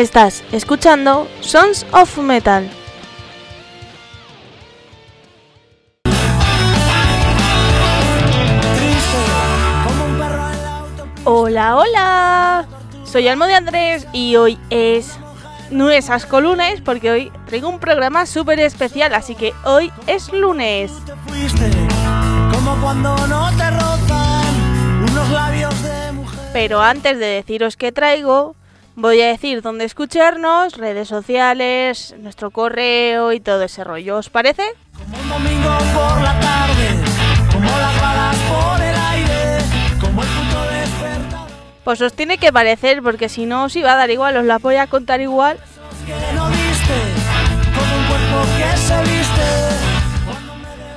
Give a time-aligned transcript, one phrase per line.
[0.00, 2.66] Estás escuchando Sons of Metal.
[11.24, 12.66] Hola, hola.
[13.04, 15.18] Soy Almo de Andrés y hoy es
[15.70, 20.92] nuestras lunes porque hoy traigo un programa súper especial, así que hoy es lunes.
[26.54, 28.56] Pero antes de deciros qué traigo,
[29.00, 34.18] voy a decir dónde escucharnos, redes sociales, nuestro correo y todo ese rollo.
[34.18, 34.62] ¿Os parece?
[34.96, 36.88] Como un domingo por la tarde,
[37.52, 39.64] como las balas por el aire,
[40.00, 40.58] como el punto
[41.84, 44.58] Pues os tiene que parecer, porque si no os iba a dar igual, os la
[44.58, 45.58] voy a contar igual.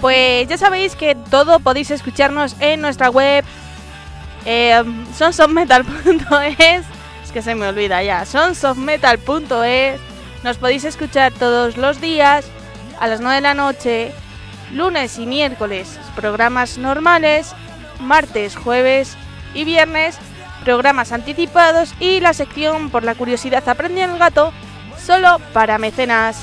[0.02, 3.46] Pues ya sabéis que todo podéis escucharnos en nuestra web
[4.46, 4.84] eh,
[5.16, 6.93] sonsofmetal.es es
[7.34, 10.00] que se me olvida ya, sonsofmetal.es
[10.44, 12.46] nos podéis escuchar todos los días
[13.00, 14.12] a las 9 de la noche,
[14.72, 17.56] lunes y miércoles programas normales,
[18.00, 19.18] martes, jueves
[19.54, 20.18] y viernes
[20.64, 24.54] programas anticipados y la sección por la curiosidad aprendiendo el gato
[24.98, 26.38] solo para mecenas.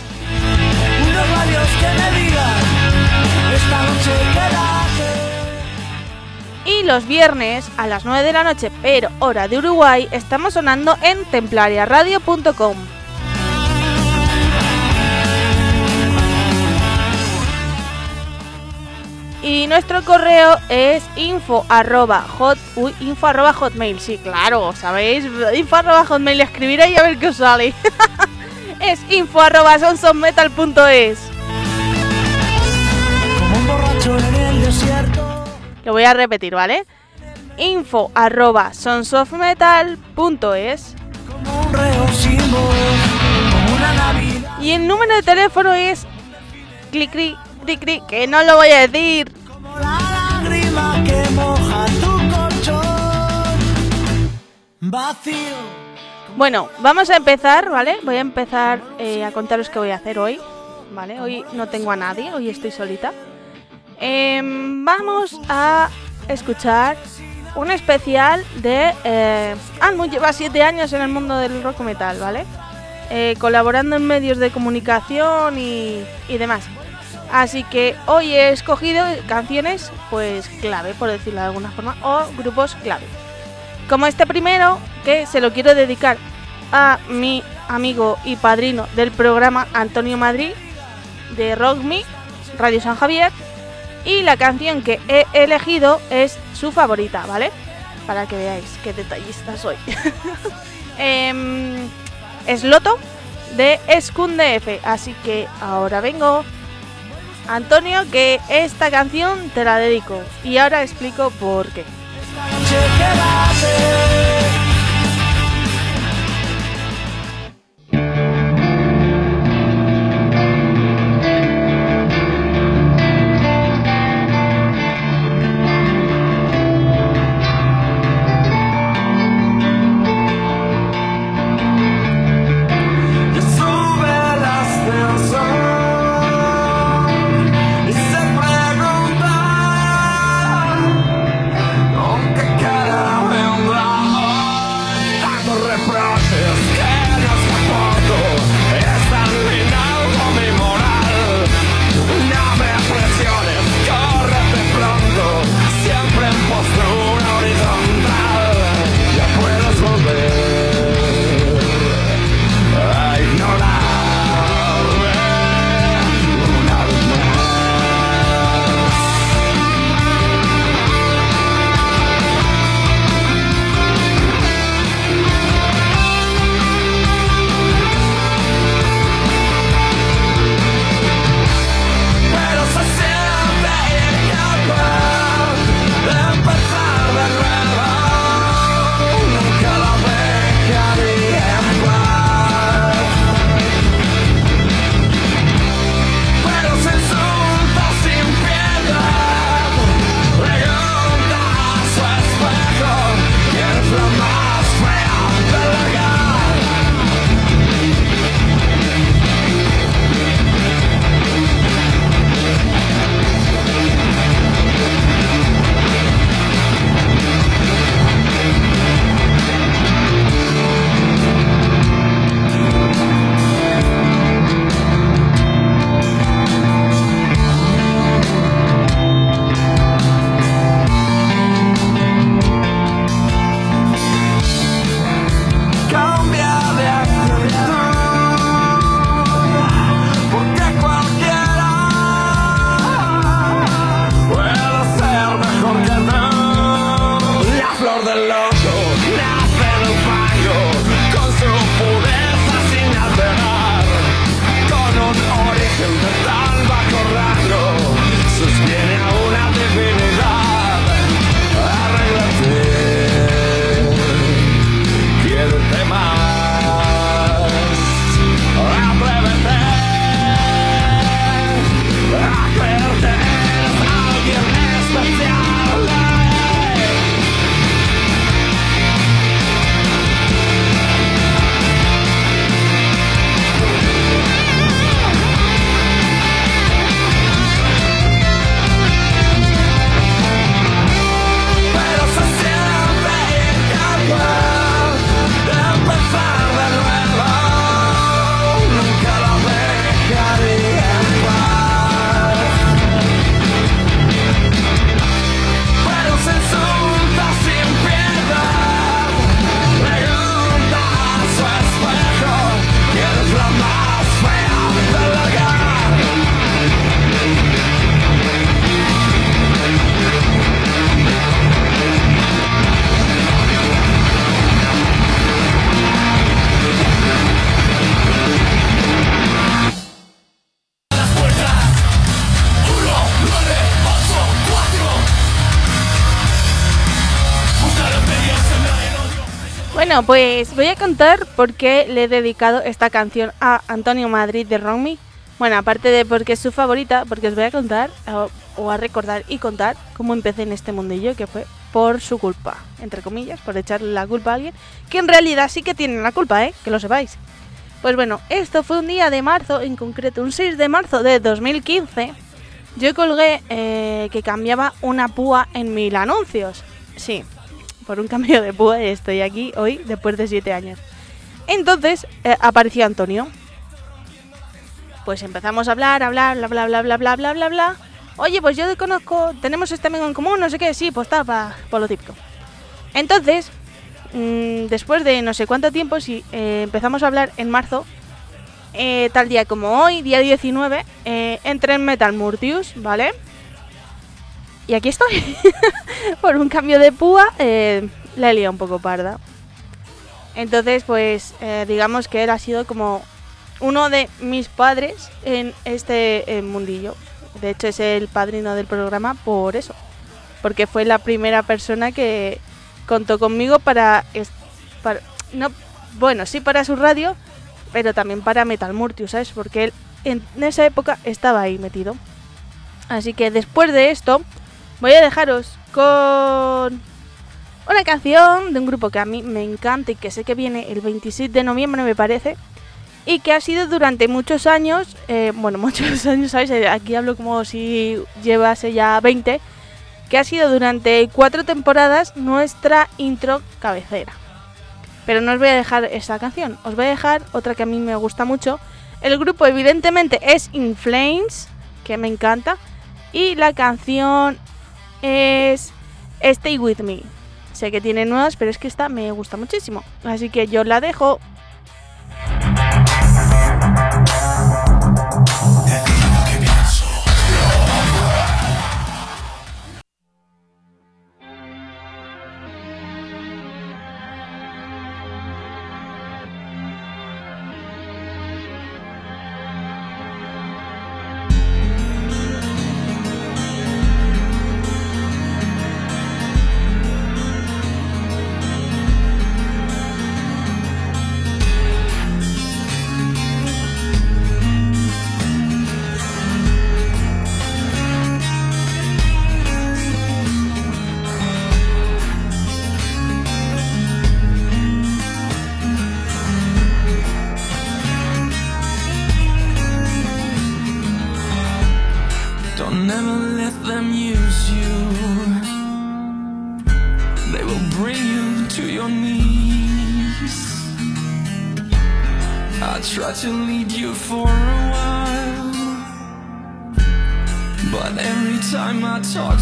[6.71, 10.97] Y los viernes a las 9 de la noche, pero hora de Uruguay, estamos sonando
[11.03, 12.77] en templariaradio.com.
[19.43, 22.59] Y nuestro correo es info arroba hot,
[23.01, 23.99] info hotmail.
[23.99, 25.25] Sí, claro, ¿sabéis?
[25.55, 27.75] Info arroba hotmail, escribir ahí a ver qué os sale.
[28.81, 31.19] es info arroba sonsonmetal.es.
[35.85, 36.87] Lo voy a repetir, ¿vale?
[37.59, 40.97] Info arroba sonsofmetal.es.
[44.61, 46.07] Y el número de teléfono es
[46.91, 49.33] clic, clic, clic, que no lo voy a decir.
[56.37, 57.99] Bueno, vamos a empezar, ¿vale?
[58.03, 60.41] Voy a empezar eh, a contaros qué voy a hacer hoy,
[60.93, 61.21] ¿vale?
[61.21, 63.13] Hoy no tengo a nadie, hoy estoy solita.
[64.01, 65.91] Em, vamos a
[66.29, 66.97] escuchar
[67.55, 68.95] un especial de...
[69.05, 69.55] Eh,
[70.11, 72.47] lleva siete años en el mundo del rock metal, ¿vale?
[73.11, 76.65] Eh, colaborando en medios de comunicación y, y demás.
[77.31, 82.75] Así que hoy he escogido canciones, pues clave, por decirlo de alguna forma, o grupos
[82.77, 83.05] clave.
[83.89, 86.17] Como este primero, que se lo quiero dedicar
[86.73, 90.53] a mi amigo y padrino del programa Antonio Madrid
[91.37, 92.03] de Rock Me,
[92.59, 93.33] Radio San Javier,
[94.05, 97.51] y la canción que he elegido es su favorita, ¿vale?
[98.07, 99.77] Para que veáis qué detallista soy.
[100.99, 101.89] eh,
[102.47, 102.99] es Loto
[103.57, 106.45] de F, así que ahora vengo.
[107.49, 111.85] Antonio, que esta canción te la dedico y ahora explico por qué.
[340.07, 344.57] Pues voy a contar por qué le he dedicado esta canción a Antonio Madrid de
[344.57, 344.99] Romy.
[345.39, 347.91] Bueno, aparte de porque es su favorita, porque os voy a contar
[348.57, 352.57] o, a recordar y contar cómo empecé en este mundillo, que fue por su culpa,
[352.81, 354.55] entre comillas, por echarle la culpa a alguien,
[354.89, 356.55] que en realidad sí que tiene la culpa, ¿eh?
[356.65, 357.17] Que lo sepáis.
[357.83, 361.21] Pues bueno, esto fue un día de marzo, en concreto un 6 de marzo de
[361.21, 362.13] 2015.
[362.77, 366.63] Yo colgué eh, que cambiaba una púa en mil anuncios.
[366.97, 367.25] Sí,
[367.91, 370.79] por un cambio de púa estoy aquí hoy después de 7 años.
[371.49, 373.27] Entonces eh, apareció Antonio.
[375.05, 377.77] Pues empezamos a hablar, hablar, bla, bla, bla, bla, bla, bla, bla, bla.
[378.17, 381.07] Oye, pues yo te conozco, tenemos este amigo en común, no sé qué, sí, pues
[381.07, 382.15] está, por lo típico.
[382.95, 383.51] Entonces,
[384.13, 387.87] Mm, después de no sé cuánto tiempo, si eh, empezamos a hablar en marzo,
[388.73, 393.13] eh, tal día como hoy, día 19, eh, entré en Metal Murtius, ¿vale?
[394.71, 395.37] Y aquí estoy.
[396.21, 399.19] Por un cambio de púa, la he liado un poco parda.
[400.37, 401.35] Entonces, pues,
[401.67, 403.03] digamos que él ha sido como
[403.59, 406.95] uno de mis padres en este mundillo.
[407.41, 409.75] De hecho, es el padrino del programa por eso.
[410.41, 412.39] Porque fue la primera persona que
[412.87, 414.05] contó conmigo para,
[415.33, 415.49] no,
[415.99, 417.17] bueno, sí para su radio,
[417.73, 419.33] pero también para Metal Murtius, ¿sabes?
[419.33, 419.73] Porque él
[420.05, 421.97] en esa época estaba ahí metido.
[422.89, 424.23] Así que después de esto,
[424.81, 426.81] voy a dejaros con
[427.69, 430.71] una canción de un grupo que a mí me encanta y que sé que viene
[430.73, 432.37] el 26 de noviembre, me parece.
[433.07, 436.51] Y que ha sido durante muchos años, eh, bueno, muchos años, ¿sabes?
[436.69, 439.41] Aquí hablo como si llevase ya 20
[440.11, 444.13] que ha sido durante cuatro temporadas nuestra intro cabecera.
[445.07, 447.67] Pero no os voy a dejar esa canción, os voy a dejar otra que a
[447.67, 448.59] mí me gusta mucho.
[449.03, 451.49] El grupo evidentemente es In Flames,
[451.85, 452.59] que me encanta,
[453.13, 454.37] y la canción
[455.03, 455.73] es
[456.21, 457.03] Stay With Me.
[457.53, 459.83] Sé que tiene nuevas, pero es que esta me gusta muchísimo.
[460.05, 461.21] Así que yo la dejo.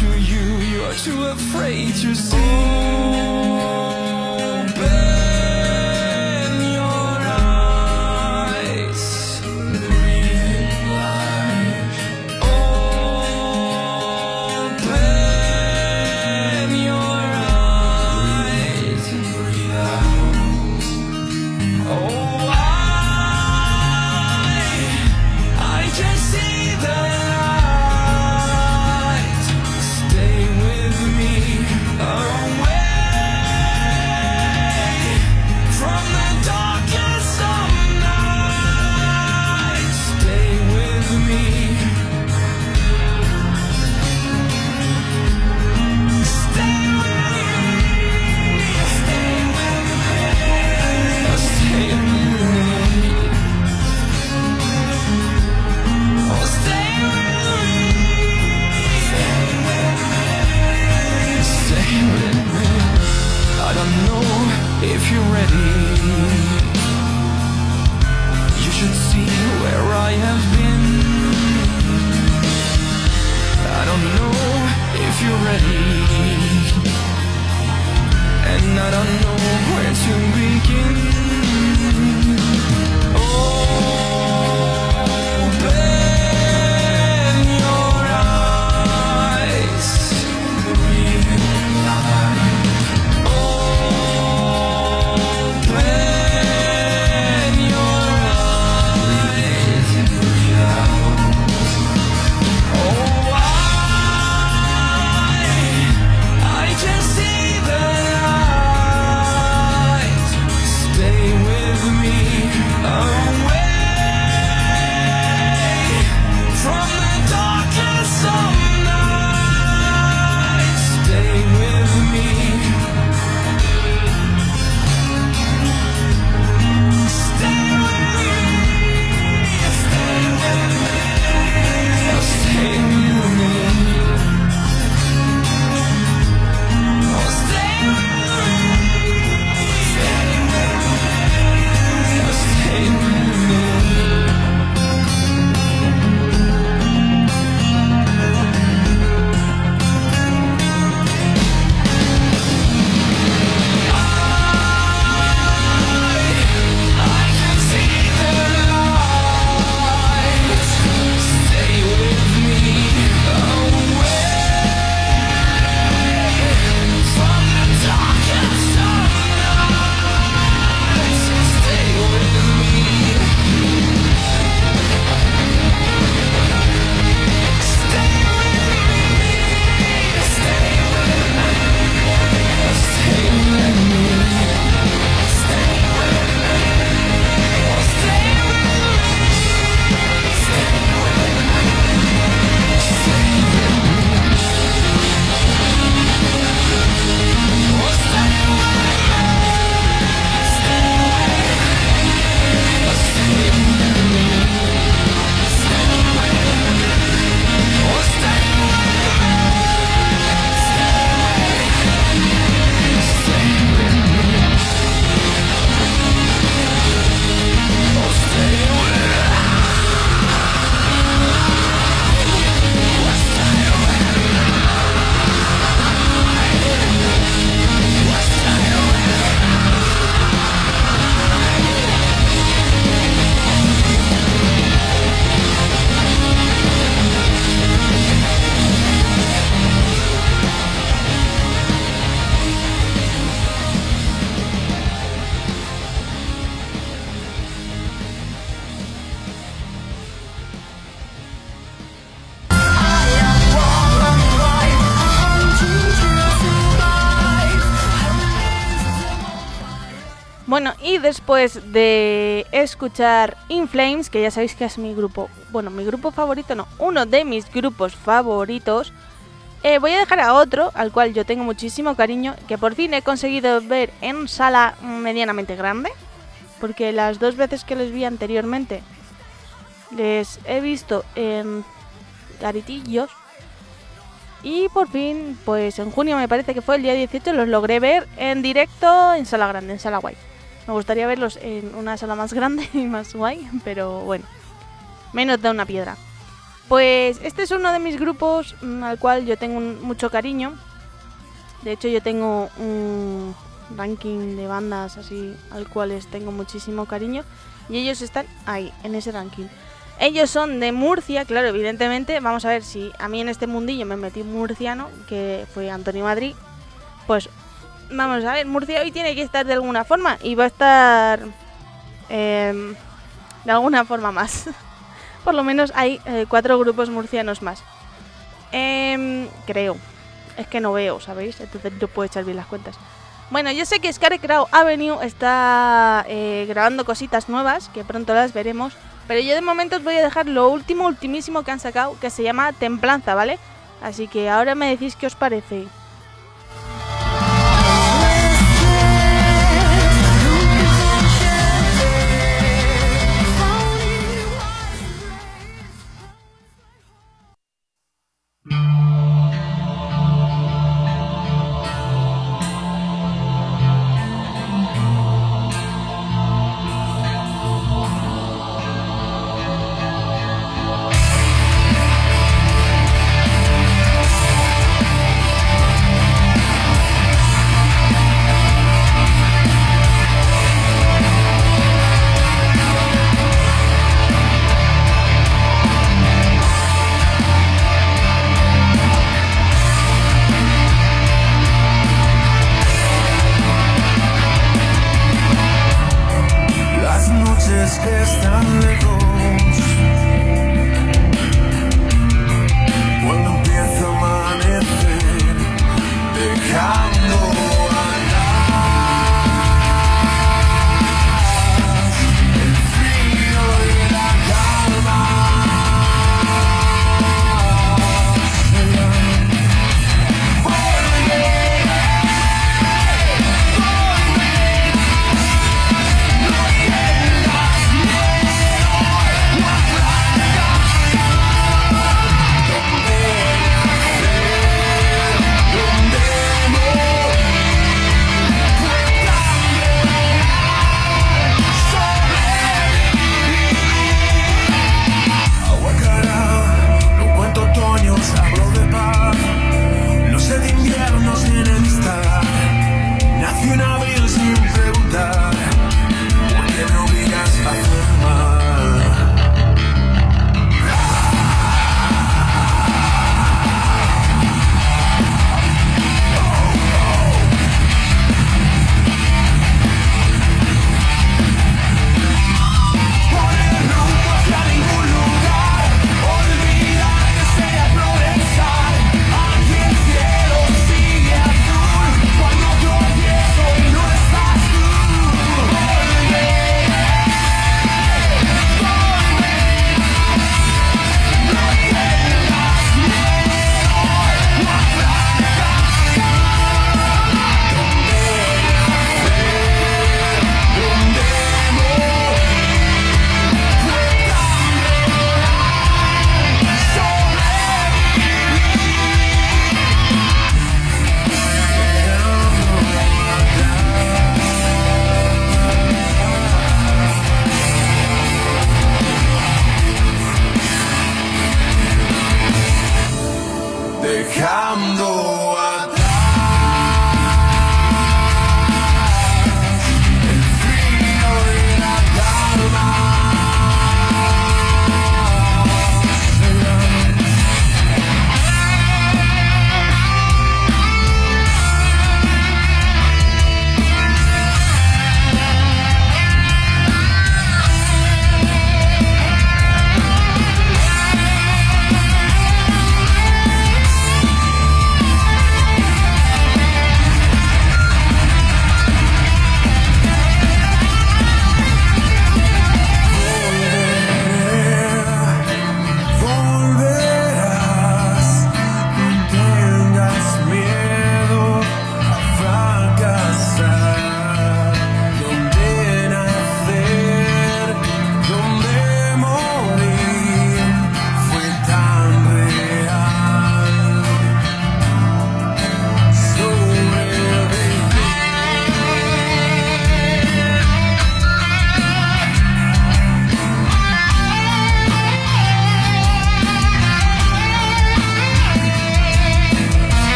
[0.00, 2.60] to you, you're too afraid to see.
[261.30, 266.10] Después de escuchar In Flames, que ya sabéis que es mi grupo, bueno, mi grupo
[266.10, 268.92] favorito, no, uno de mis grupos favoritos,
[269.62, 272.94] eh, voy a dejar a otro, al cual yo tengo muchísimo cariño, que por fin
[272.94, 275.90] he conseguido ver en sala medianamente grande,
[276.60, 278.82] porque las dos veces que les vi anteriormente
[279.96, 281.64] les he visto en
[282.40, 283.08] garitillos.
[284.42, 287.78] Y por fin, pues en junio me parece que fue el día 18, los logré
[287.78, 290.16] ver en directo en sala grande, en sala guay.
[290.70, 294.24] Me gustaría verlos en una sala más grande y más guay, pero bueno,
[295.12, 295.96] menos da una piedra.
[296.68, 300.54] Pues este es uno de mis grupos mm, al cual yo tengo mucho cariño.
[301.62, 303.34] De hecho yo tengo un
[303.76, 307.24] ranking de bandas así al cuales tengo muchísimo cariño
[307.68, 309.46] y ellos están ahí, en ese ranking.
[309.98, 312.20] Ellos son de Murcia, claro, evidentemente.
[312.20, 316.04] Vamos a ver si a mí en este mundillo me metí murciano, que fue Antonio
[316.04, 316.36] Madrid.
[317.08, 317.28] Pues
[317.90, 321.20] vamos a ver, Murcia hoy tiene que estar de alguna forma y va a estar
[322.08, 322.74] em,
[323.44, 324.48] de alguna forma más.
[325.24, 327.62] Por lo menos hay eh, cuatro grupos murcianos más.
[328.52, 329.76] Em, creo.
[330.36, 331.40] Es que no veo, ¿sabéis?
[331.40, 332.76] Entonces no puedo echar bien las cuentas.
[333.30, 338.74] Bueno, yo sé que Scarecrow Avenue está eh, grabando cositas nuevas, que pronto las veremos.
[339.06, 342.10] Pero yo de momento os voy a dejar lo último, ultimísimo que han sacado, que
[342.10, 343.38] se llama Templanza, ¿vale?
[343.82, 345.66] Así que ahora me decís qué os parece.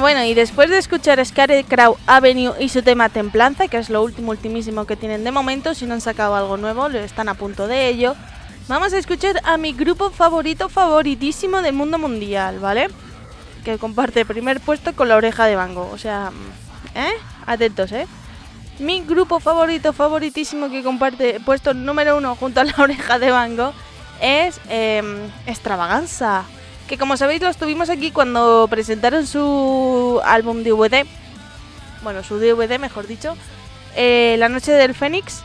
[0.00, 1.20] Bueno, y después de escuchar
[1.68, 5.74] Crow Avenue y su tema Templanza, que es lo último, ultimísimo que tienen de momento,
[5.74, 8.14] si no han sacado algo nuevo, están a punto de ello,
[8.68, 12.88] vamos a escuchar a mi grupo favorito, favoritísimo del mundo mundial, ¿vale?
[13.64, 16.30] Que comparte primer puesto con la oreja de Bango, o sea,
[16.94, 17.12] ¿eh?
[17.46, 18.06] Atentos, ¿eh?
[18.78, 23.72] Mi grupo favorito, favoritísimo que comparte puesto número uno junto a la oreja de Bango
[24.20, 25.02] es eh,
[25.46, 26.44] Extravaganza
[26.86, 31.04] que como sabéis los tuvimos aquí cuando presentaron su álbum DVD,
[32.02, 33.36] bueno, su DVD mejor dicho,
[33.96, 35.42] eh, La Noche del Fénix.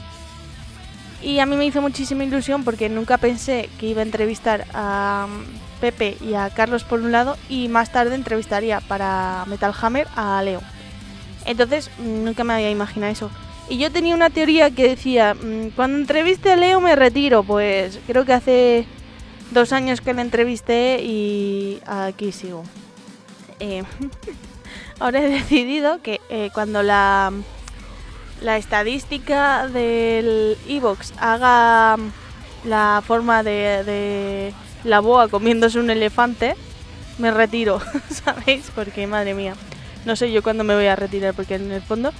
[1.23, 5.27] Y a mí me hizo muchísima ilusión porque nunca pensé que iba a entrevistar a
[5.29, 10.07] mm, Pepe y a Carlos por un lado y más tarde entrevistaría para Metal Hammer
[10.15, 10.61] a Leo.
[11.45, 13.31] Entonces nunca me había imaginado eso.
[13.69, 17.99] Y yo tenía una teoría que decía, mm, cuando entreviste a Leo me retiro, pues
[18.07, 18.87] creo que hace
[19.51, 22.63] dos años que le entrevisté y aquí sigo.
[23.59, 23.83] Eh,
[24.99, 27.31] ahora he decidido que eh, cuando la,
[28.41, 31.97] la estadística del Evox haga
[32.65, 36.55] la forma de, de la boa comiéndose un elefante,
[37.17, 38.71] me retiro, ¿sabéis?
[38.73, 39.53] Porque madre mía,
[40.05, 42.11] no sé yo cuándo me voy a retirar, porque en el fondo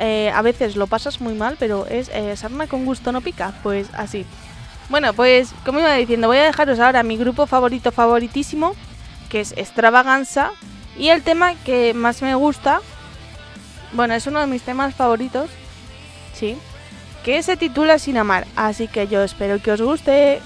[0.00, 3.88] eh, a veces lo pasas muy mal, pero es sarna con gusto no pica, pues
[3.94, 4.26] así.
[4.88, 8.74] Bueno, pues como iba diciendo, voy a dejaros ahora mi grupo favorito favoritísimo,
[9.28, 10.50] que es Extravaganza,
[10.96, 12.80] y el tema que más me gusta,
[13.92, 15.50] bueno, es uno de mis temas favoritos,
[16.34, 16.56] sí,
[17.24, 20.42] que se titula Sin Amar, así que yo espero que os guste.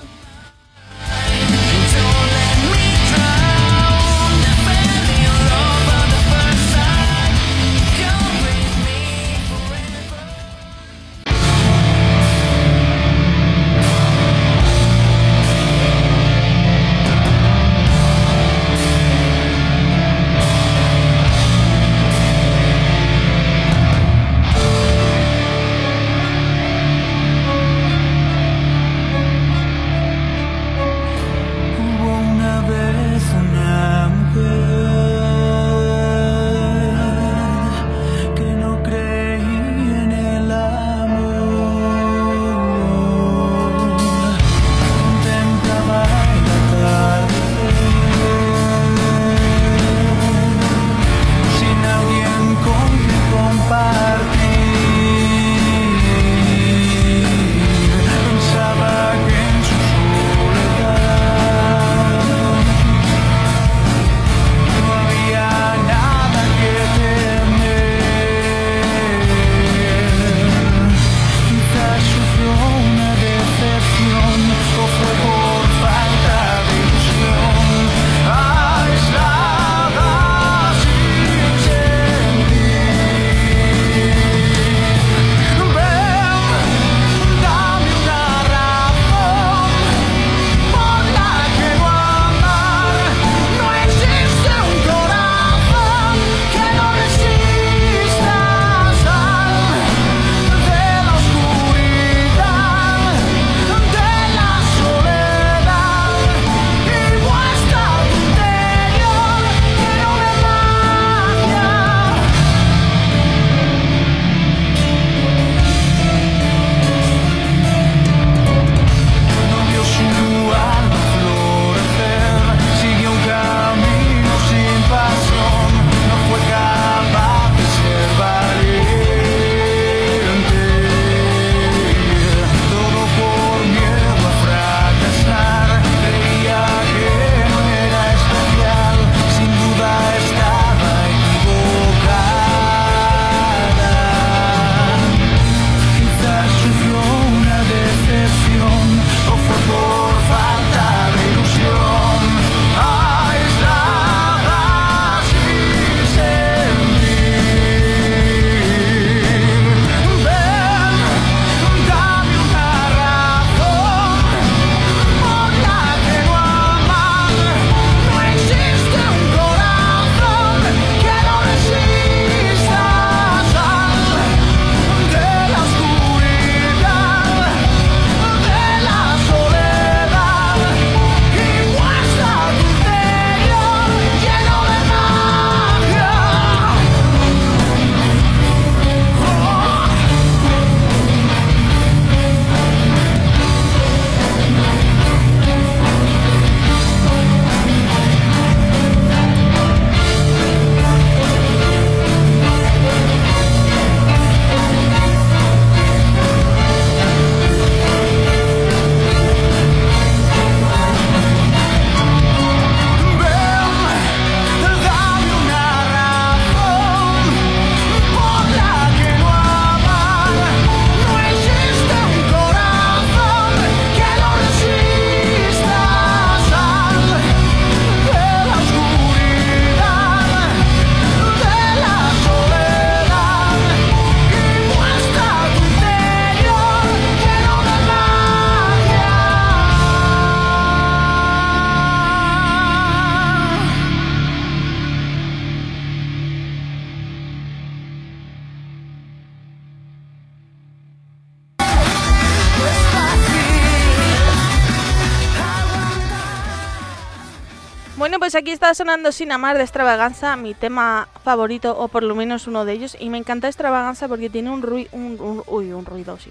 [258.28, 262.46] Pues aquí está sonando Sin Amar de Extravaganza, mi tema favorito, o por lo menos
[262.46, 262.94] uno de ellos.
[263.00, 264.90] Y me encanta Extravaganza porque tiene un ruido.
[264.92, 266.30] Un, uy, un ruido, sí.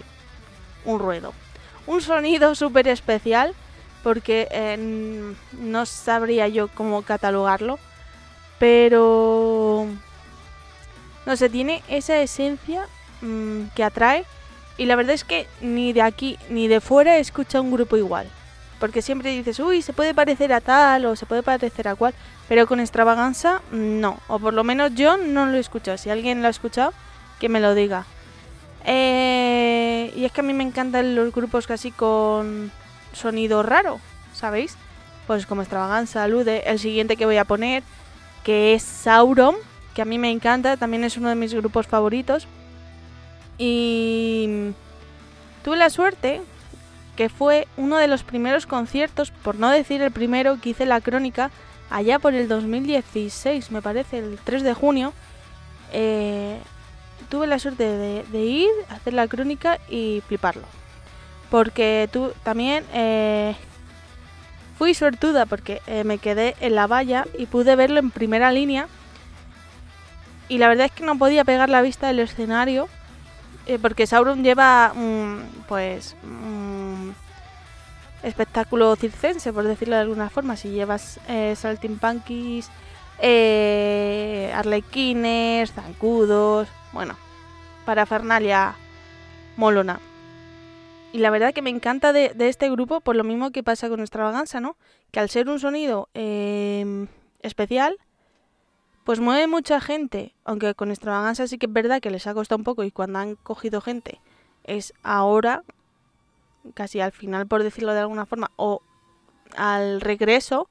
[0.86, 1.34] Un ruido.
[1.88, 3.56] Un sonido súper especial
[4.04, 7.80] porque eh, no sabría yo cómo catalogarlo.
[8.60, 9.88] Pero.
[11.26, 12.86] No sé, tiene esa esencia
[13.22, 14.24] mm, que atrae.
[14.78, 17.98] Y la verdad es que ni de aquí ni de fuera he escuchado un grupo
[17.98, 18.30] igual.
[18.80, 22.14] Porque siempre dices, uy, se puede parecer a tal o se puede parecer a cual.
[22.48, 24.20] Pero con extravaganza, no.
[24.28, 25.98] O por lo menos yo no lo he escuchado.
[25.98, 26.94] Si alguien lo ha escuchado,
[27.40, 28.06] que me lo diga.
[28.86, 32.72] Eh, y es que a mí me encantan los grupos casi con
[33.14, 34.00] sonido raro,
[34.34, 34.78] ¿sabéis?
[35.26, 36.64] Pues como extravaganza, alude.
[36.66, 37.84] El siguiente que voy a poner,
[38.44, 39.56] que es Sauron,
[39.94, 42.48] que a mí me encanta, también es uno de mis grupos favoritos.
[43.58, 44.72] Y
[45.64, 46.42] tuve la suerte
[47.18, 51.02] que fue uno de los primeros conciertos, por no decir el primero, que hice la
[51.02, 51.52] crónica
[51.90, 55.14] allá por el 2016, me parece, el 3 de junio.
[55.92, 56.60] Eh,
[57.28, 60.64] tuve la suerte de, ir, hacer la crónica y fliparlo.
[61.50, 63.56] Porque tú también eh,
[64.78, 68.88] fui suertuda porque eh, me quedé en la valla y pude verlo en primera línea.
[70.50, 72.88] Y la verdad es que no podía pegar la vista del escenario
[73.82, 74.94] porque Sauron lleva
[75.68, 76.16] pues
[78.24, 80.56] espectáculo circense, por decirlo de alguna forma.
[80.56, 82.70] Si llevas eh, saltimpanquis,
[83.20, 87.16] eh, arlequines, zancudos, bueno,
[87.86, 88.76] para Fernalia
[89.56, 90.00] molona.
[91.14, 94.02] Y la verdad que me encanta de, este grupo, por lo mismo que pasa con
[94.02, 94.78] Extravaganza, ¿no?
[95.12, 97.08] Que al ser un sonido em,
[97.42, 97.98] especial,
[99.08, 100.34] pues mueve mucha gente.
[100.44, 103.20] Aunque con Extravaganza sí que es verdad que les ha costado un poco y cuando
[103.20, 104.20] han cogido gente
[104.66, 105.64] es ahora,
[106.74, 108.82] casi al final, por decirlo de alguna forma, o
[109.56, 110.68] al regreso,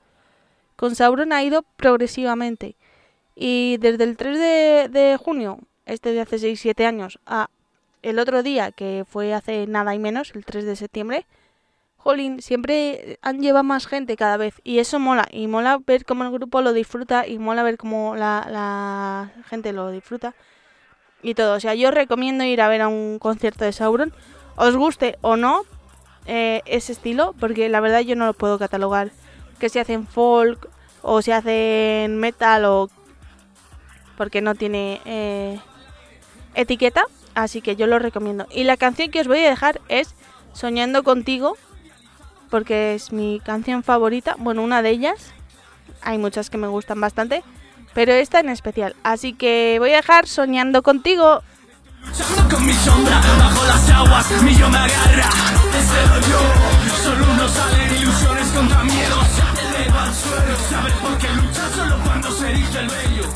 [0.77, 2.77] con Sauron ha ido progresivamente.
[3.35, 7.49] Y desde el 3 de, junio, este de hace 6-7 años, a
[8.03, 11.25] el otro día, que fue hace nada y menos, el 3 de septiembre,
[12.07, 14.55] Jolín, siempre han llevado más gente cada vez.
[14.63, 15.27] Y eso mola.
[15.33, 17.27] Y mola ver cómo el grupo lo disfruta.
[17.27, 20.37] Y mola ver cómo la, la gente lo disfruta.
[21.21, 21.57] Y todo.
[21.57, 24.13] O sea, yo recomiendo ir a ver a un concierto de Sauron.
[24.55, 25.63] Os guste o no,
[26.27, 29.11] eh, ese estilo, porque la verdad yo no lo puedo catalogar.
[29.59, 30.69] Que si hacen folk
[31.03, 32.89] o si hacen metal o...
[34.17, 35.59] Porque no tiene eh,
[36.55, 37.03] etiqueta,
[37.35, 38.47] así que yo lo recomiendo.
[38.53, 40.15] Y la canción que os voy a dejar es
[40.57, 41.59] Soñando contigo,
[42.51, 45.33] porque es mi canción favorita, bueno, una de ellas.
[46.03, 47.43] Hay muchas que me gustan bastante,
[47.95, 48.95] pero esta en especial.
[49.03, 51.43] Así que voy a dejar Soñando contigo.
[52.05, 55.29] Luchando con mi sombra, bajo las aguas, mi yo me agarra
[55.73, 56.39] Desde yo,
[57.03, 59.27] solo uno salen ilusiones contra miedos
[59.77, 63.27] eleva al suelo, saber por qué luchar solo cuando se dice el bello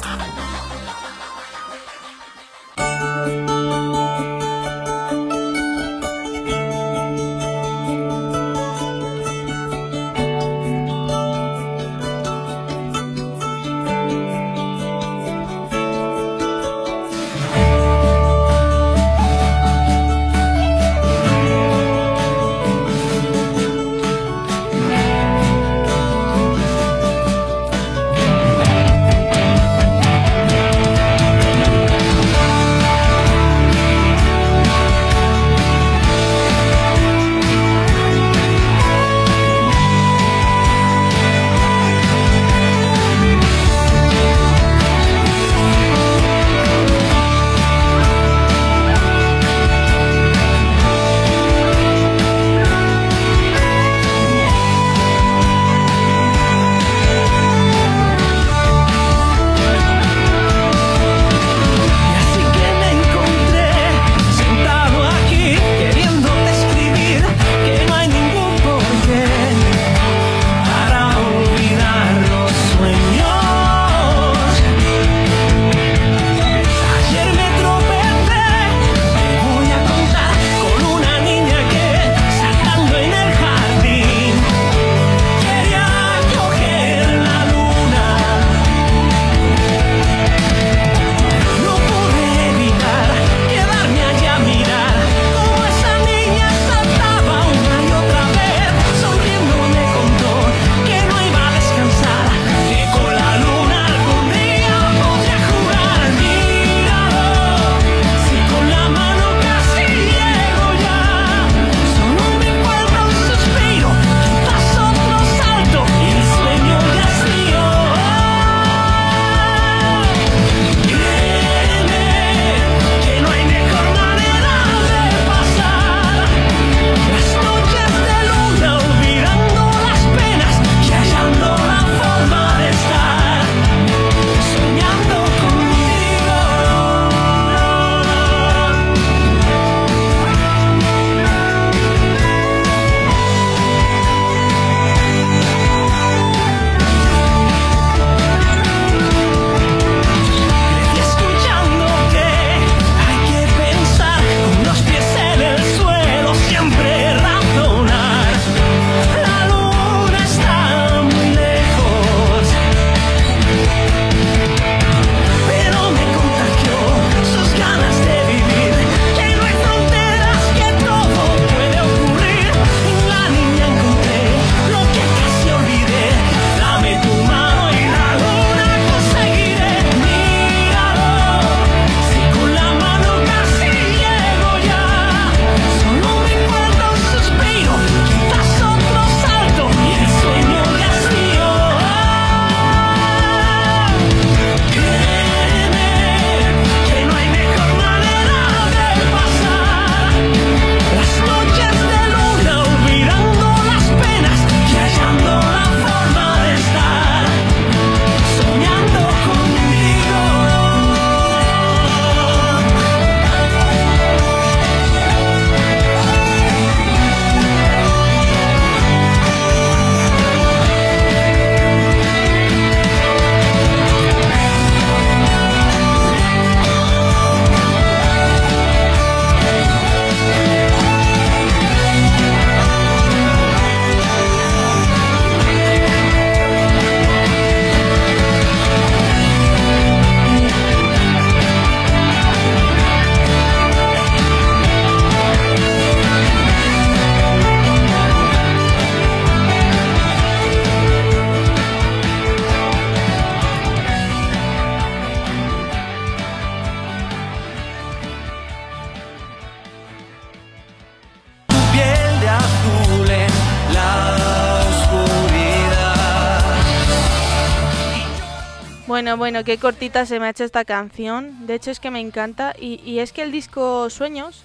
[269.31, 271.47] Bueno, qué cortita se me ha hecho esta canción.
[271.47, 272.53] De hecho es que me encanta.
[272.59, 274.43] Y, es que el disco Sueños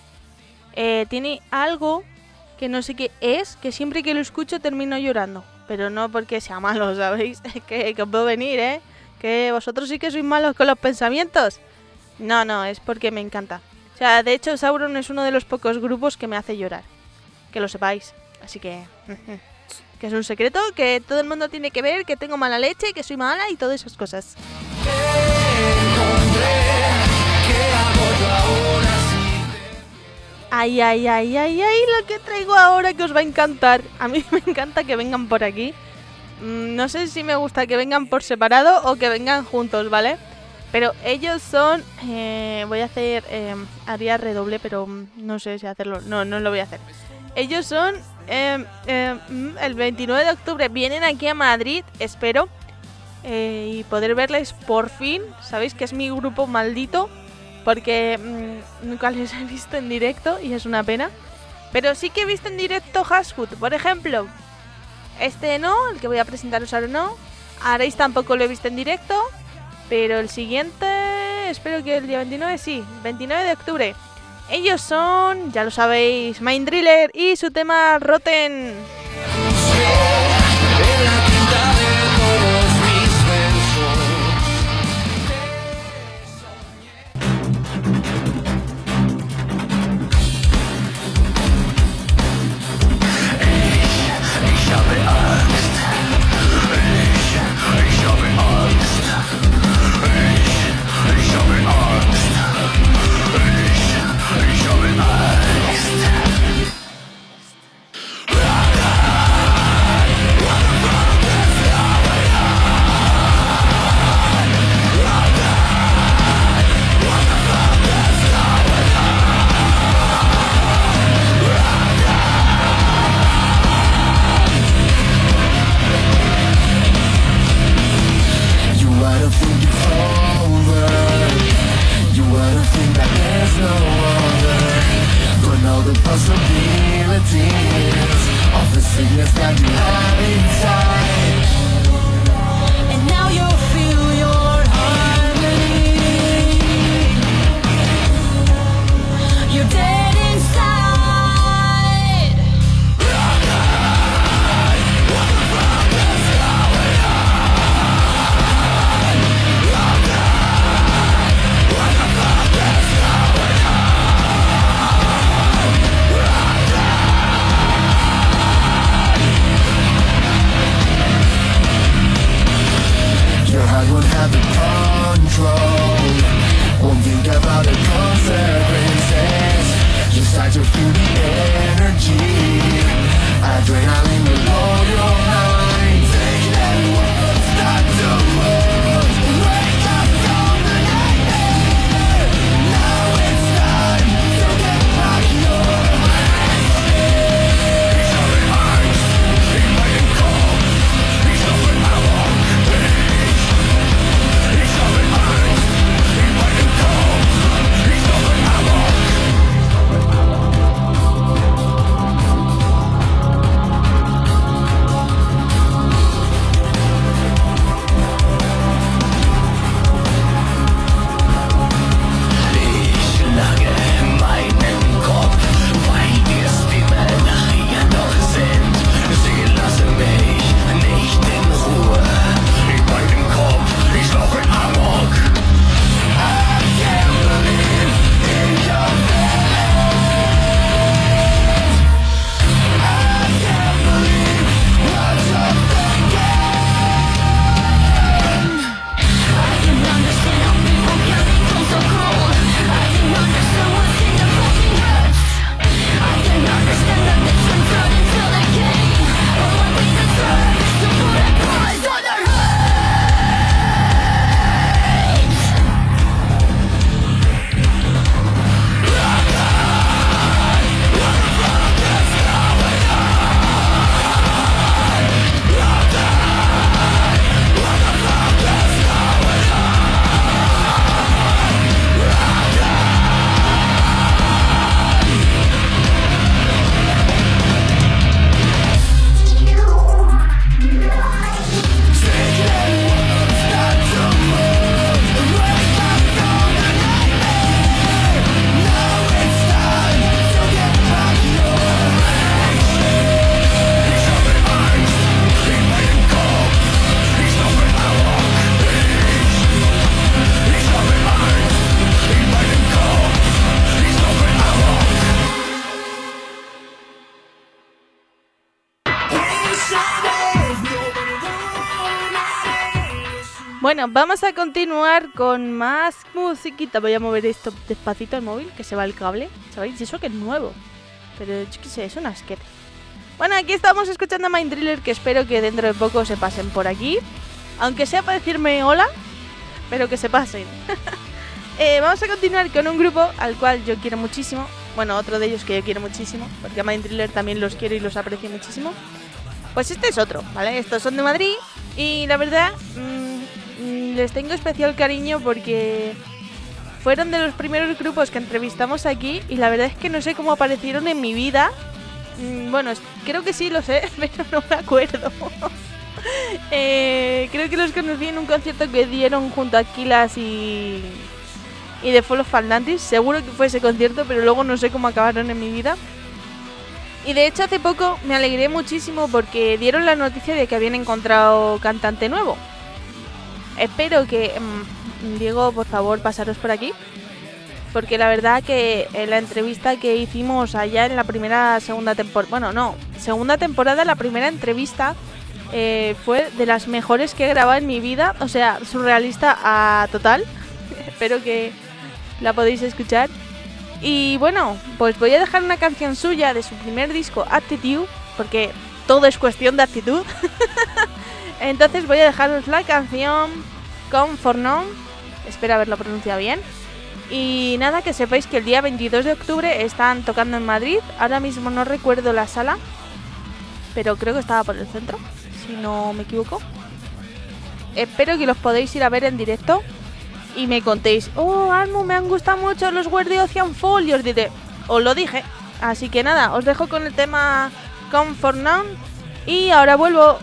[0.73, 2.03] eh, tiene algo
[2.59, 5.43] que no sé qué es, que siempre que lo escucho termino llorando.
[5.67, 7.41] Pero no porque sea malo, ¿sabéis?
[7.65, 8.79] que, que puedo venir, ¿eh?
[9.19, 11.59] Que vosotros sí que sois malos con los pensamientos.
[12.19, 13.61] No, no, es porque me encanta.
[13.95, 16.83] O sea, de hecho Sauron es uno de los pocos grupos que me hace llorar.
[17.51, 18.13] Que lo sepáis.
[18.43, 18.83] Así que...
[19.99, 22.93] que es un secreto que todo el mundo tiene que ver, que tengo mala leche,
[22.93, 24.35] que soy mala y todas esas cosas.
[30.57, 33.81] Ay, ay, ay, ay, ay, lo que traigo ahora que os va a encantar.
[33.99, 35.73] A mí me encanta que vengan por aquí.
[36.41, 40.17] Mm, no sé si me gusta que vengan por separado o que vengan juntos, ¿vale?
[40.71, 41.83] Pero ellos son...
[42.07, 43.23] Eh, voy a hacer...
[43.29, 46.01] Eh, haría redoble, pero mm, no sé si hacerlo.
[46.01, 46.79] No, no lo voy a hacer.
[47.35, 47.95] Ellos son
[48.27, 52.49] Em, em, mm, el 29 de octubre vienen aquí a Madrid, espero.
[53.23, 55.21] Eh, y poder verles por fin.
[55.41, 57.09] Sabéis que es mi grupo maldito.
[57.63, 61.09] Porque mm, nunca les he visto en directo y es una pena.
[61.71, 64.27] Pero sí que he visto en directo Hashwood, por ejemplo.
[65.19, 67.15] Este no, el que voy a presentaros ahora no.
[67.63, 69.15] Arais tampoco lo he visto en directo.
[69.89, 73.95] Pero el siguiente, espero que el día 29, sí, 29 de octubre.
[74.49, 78.73] Ellos son, ya lo sabéis, Mind Driller y su tema Rotten.
[323.87, 326.79] Vamos a continuar con más musiquita.
[326.79, 329.29] Voy a mover esto despacito el móvil, que se va el cable.
[329.53, 329.79] ¿Sabéis?
[329.79, 330.53] Eso que es nuevo.
[331.19, 332.41] Pero yo qué sé, es un asquete.
[333.17, 336.49] Bueno, aquí estamos escuchando a Mind Driller, que espero que dentro de poco se pasen
[336.49, 336.97] por aquí.
[337.59, 338.87] Aunque sea para decirme hola,
[339.69, 340.45] pero que se pasen.
[341.57, 344.45] Eh, vamos a continuar con un grupo al cual yo quiero muchísimo.
[344.75, 347.75] Bueno, otro de ellos que yo quiero muchísimo, porque a Mind Driller también los quiero
[347.75, 348.73] y los aprecio muchísimo.
[349.53, 350.59] Pues este es otro, ¿vale?
[350.59, 351.31] Estos son de Madrid
[351.77, 353.14] y la verdad mm,
[353.65, 355.93] les tengo especial cariño porque
[356.83, 360.13] fueron de los primeros grupos que entrevistamos aquí y la verdad es que no sé
[360.13, 361.51] cómo aparecieron en mi vida.
[362.19, 362.71] Mm, bueno,
[363.05, 365.11] creo que sí lo sé, pero no me acuerdo.
[366.51, 370.83] Eh, creo que los conocí en un concierto que dieron junto a Kilas y,
[371.81, 372.79] y de Follow Faldantis.
[372.79, 375.75] Seguro que fue ese concierto, pero luego no sé cómo acabaron en mi vida.
[377.07, 380.75] Y de hecho hace poco me alegré muchísimo porque dieron la noticia de que habían
[380.75, 382.37] encontrado cantante nuevo.
[383.57, 384.39] Espero que...
[384.39, 386.73] Mm, Diego, por favor, pasaros por aquí.
[387.73, 392.29] Porque la verdad que en la entrevista que hicimos allá en la primera, segunda temporada...
[392.29, 394.95] Bueno, no, segunda temporada, la primera entrevista
[395.51, 398.15] eh, fue de las mejores que he grabado en mi vida.
[398.19, 400.23] O sea, surrealista a total.
[400.87, 401.51] Espero que
[402.21, 403.09] la podéis escuchar.
[403.81, 407.87] Y bueno, pues voy a dejar una canción suya de su primer disco, Attitude,
[408.17, 408.51] porque
[408.87, 410.01] todo es cuestión de actitud.
[411.39, 413.31] Entonces voy a dejaros la canción
[413.91, 414.67] Come for None.
[415.27, 416.39] Espero haberlo pronunciado bien.
[417.11, 420.79] Y nada, que sepáis que el día 22 de octubre están tocando en Madrid.
[420.99, 422.57] Ahora mismo no recuerdo la sala,
[423.75, 424.97] pero creo que estaba por el centro,
[425.45, 426.41] si no me equivoco.
[427.75, 429.61] Espero que los podéis ir a ver en directo
[430.35, 433.87] y me contéis, oh, Almo, me han gustado mucho los Word de Ocean Fall.
[433.87, 434.31] Y os diré,
[434.67, 435.23] os lo dije.
[435.61, 437.51] Así que nada, os dejo con el tema
[437.91, 438.35] Come for.
[439.25, 440.17] Y ahora vuelvo.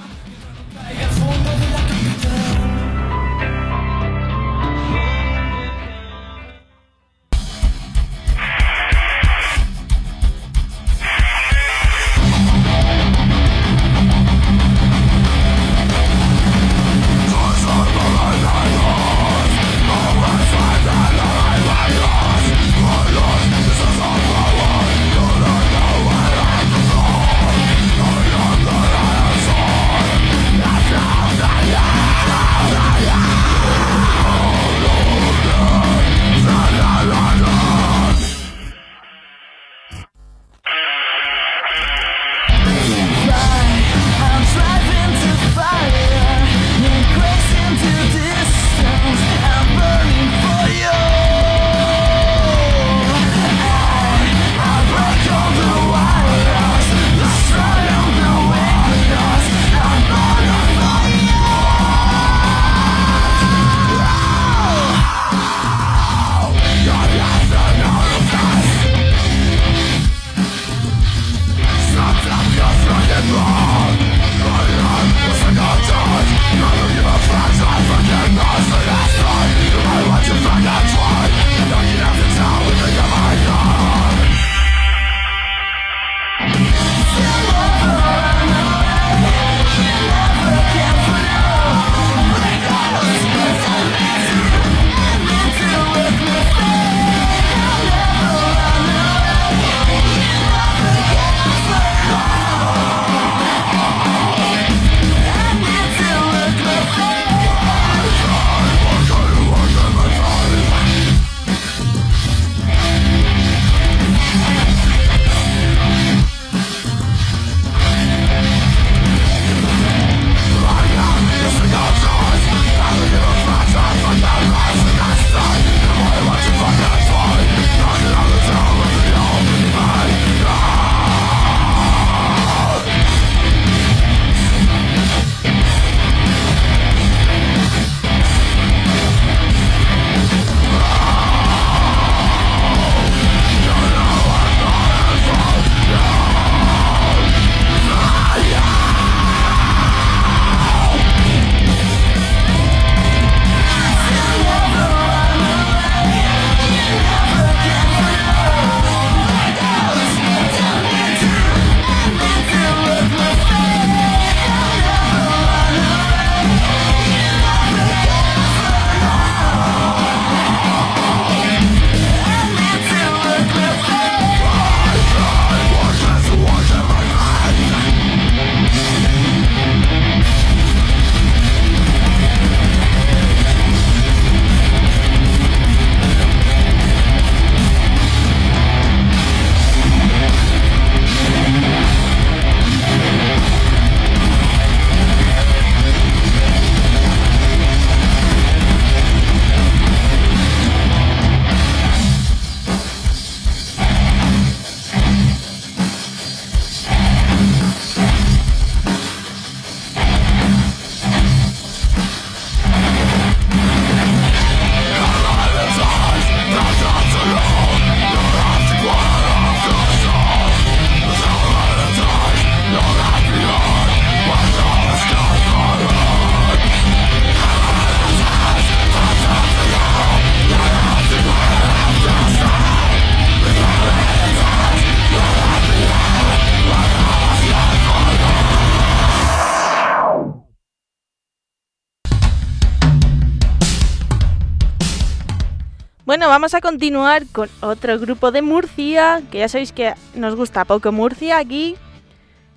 [246.28, 250.92] Vamos a continuar con otro grupo de Murcia, que ya sabéis que nos gusta poco
[250.92, 251.76] Murcia aquí.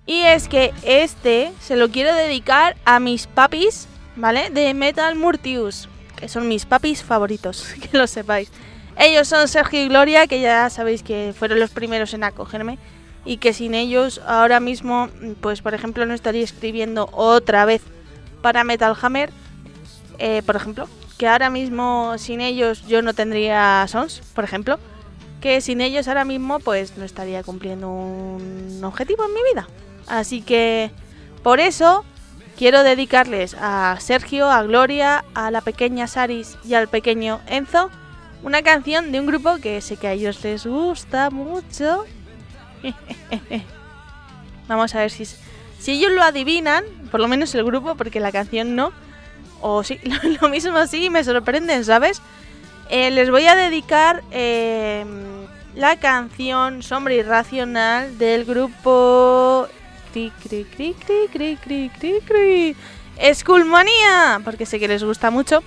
[0.05, 4.51] Y es que este se lo quiero dedicar a mis papis, ¿vale?
[4.51, 8.51] De Metal Murtius, que son mis papis favoritos, que lo sepáis.
[8.97, 12.77] Ellos son Sergio y Gloria, que ya sabéis que fueron los primeros en acogerme
[13.25, 15.09] y que sin ellos ahora mismo,
[15.41, 17.81] pues por ejemplo, no estaría escribiendo otra vez
[18.43, 19.31] para Metal Hammer,
[20.19, 20.87] eh, por ejemplo,
[21.17, 24.79] que ahora mismo sin ellos yo no tendría Sons, por ejemplo,
[25.41, 29.67] que sin ellos ahora mismo pues no estaría cumpliendo un objetivo en mi vida.
[30.07, 30.91] Así que
[31.43, 32.03] por eso
[32.57, 37.89] quiero dedicarles a Sergio, a Gloria, a la pequeña Saris y al pequeño Enzo
[38.45, 42.05] una canción de un grupo que sé que a ellos les gusta mucho.
[44.67, 48.31] Vamos a ver si, si ellos lo adivinan, por lo menos el grupo, porque la
[48.31, 48.91] canción no.
[49.61, 49.99] O sí,
[50.41, 52.21] lo mismo así, me sorprenden, ¿sabes?
[52.89, 59.67] Eh, les voy a dedicar em, la canción Sombra Irracional del grupo
[60.13, 60.31] cri,
[64.43, 65.63] porque sé que les gusta mucho.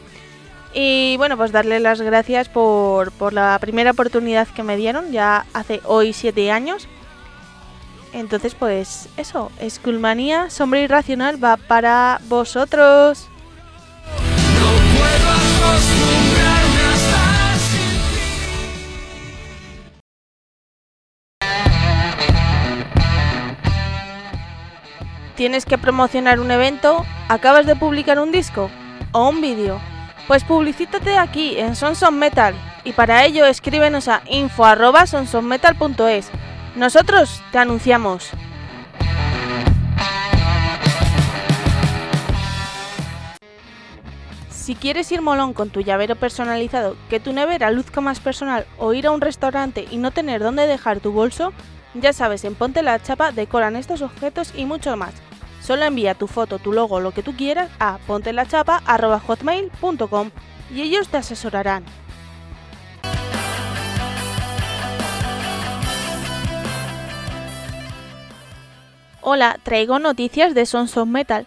[0.75, 5.47] Y bueno, pues darle las gracias por, por la primera oportunidad que me dieron, ya
[5.55, 6.89] hace hoy siete años.
[8.13, 13.28] Entonces, pues eso, Skullmanía, Sombra Irracional va para vosotros.
[25.39, 27.07] ¿Tienes que promocionar un evento?
[27.29, 28.69] ¿Acabas de publicar un disco?
[29.13, 29.81] ¿O un vídeo?
[30.27, 36.31] Pues publicítate aquí en Sonson Metal y para ello escríbenos a info@sonsonmetal.es.
[36.75, 38.31] Nosotros te anunciamos.
[44.69, 48.93] Si quieres ir molón con tu llavero personalizado, que tu nevera luzca más personal o
[48.93, 51.55] ir a un restaurante y no tener dónde dejar tu bolso,
[51.95, 55.15] ya sabes, en Ponte la Chapa decoran estos objetos y mucho más.
[55.63, 60.31] Solo envía tu foto, tu logo, lo que tú quieras a pontelachapa.hotmail.com
[60.75, 61.83] y ellos te asesorarán.
[69.23, 71.47] Hola, traigo noticias de Sons of Metal.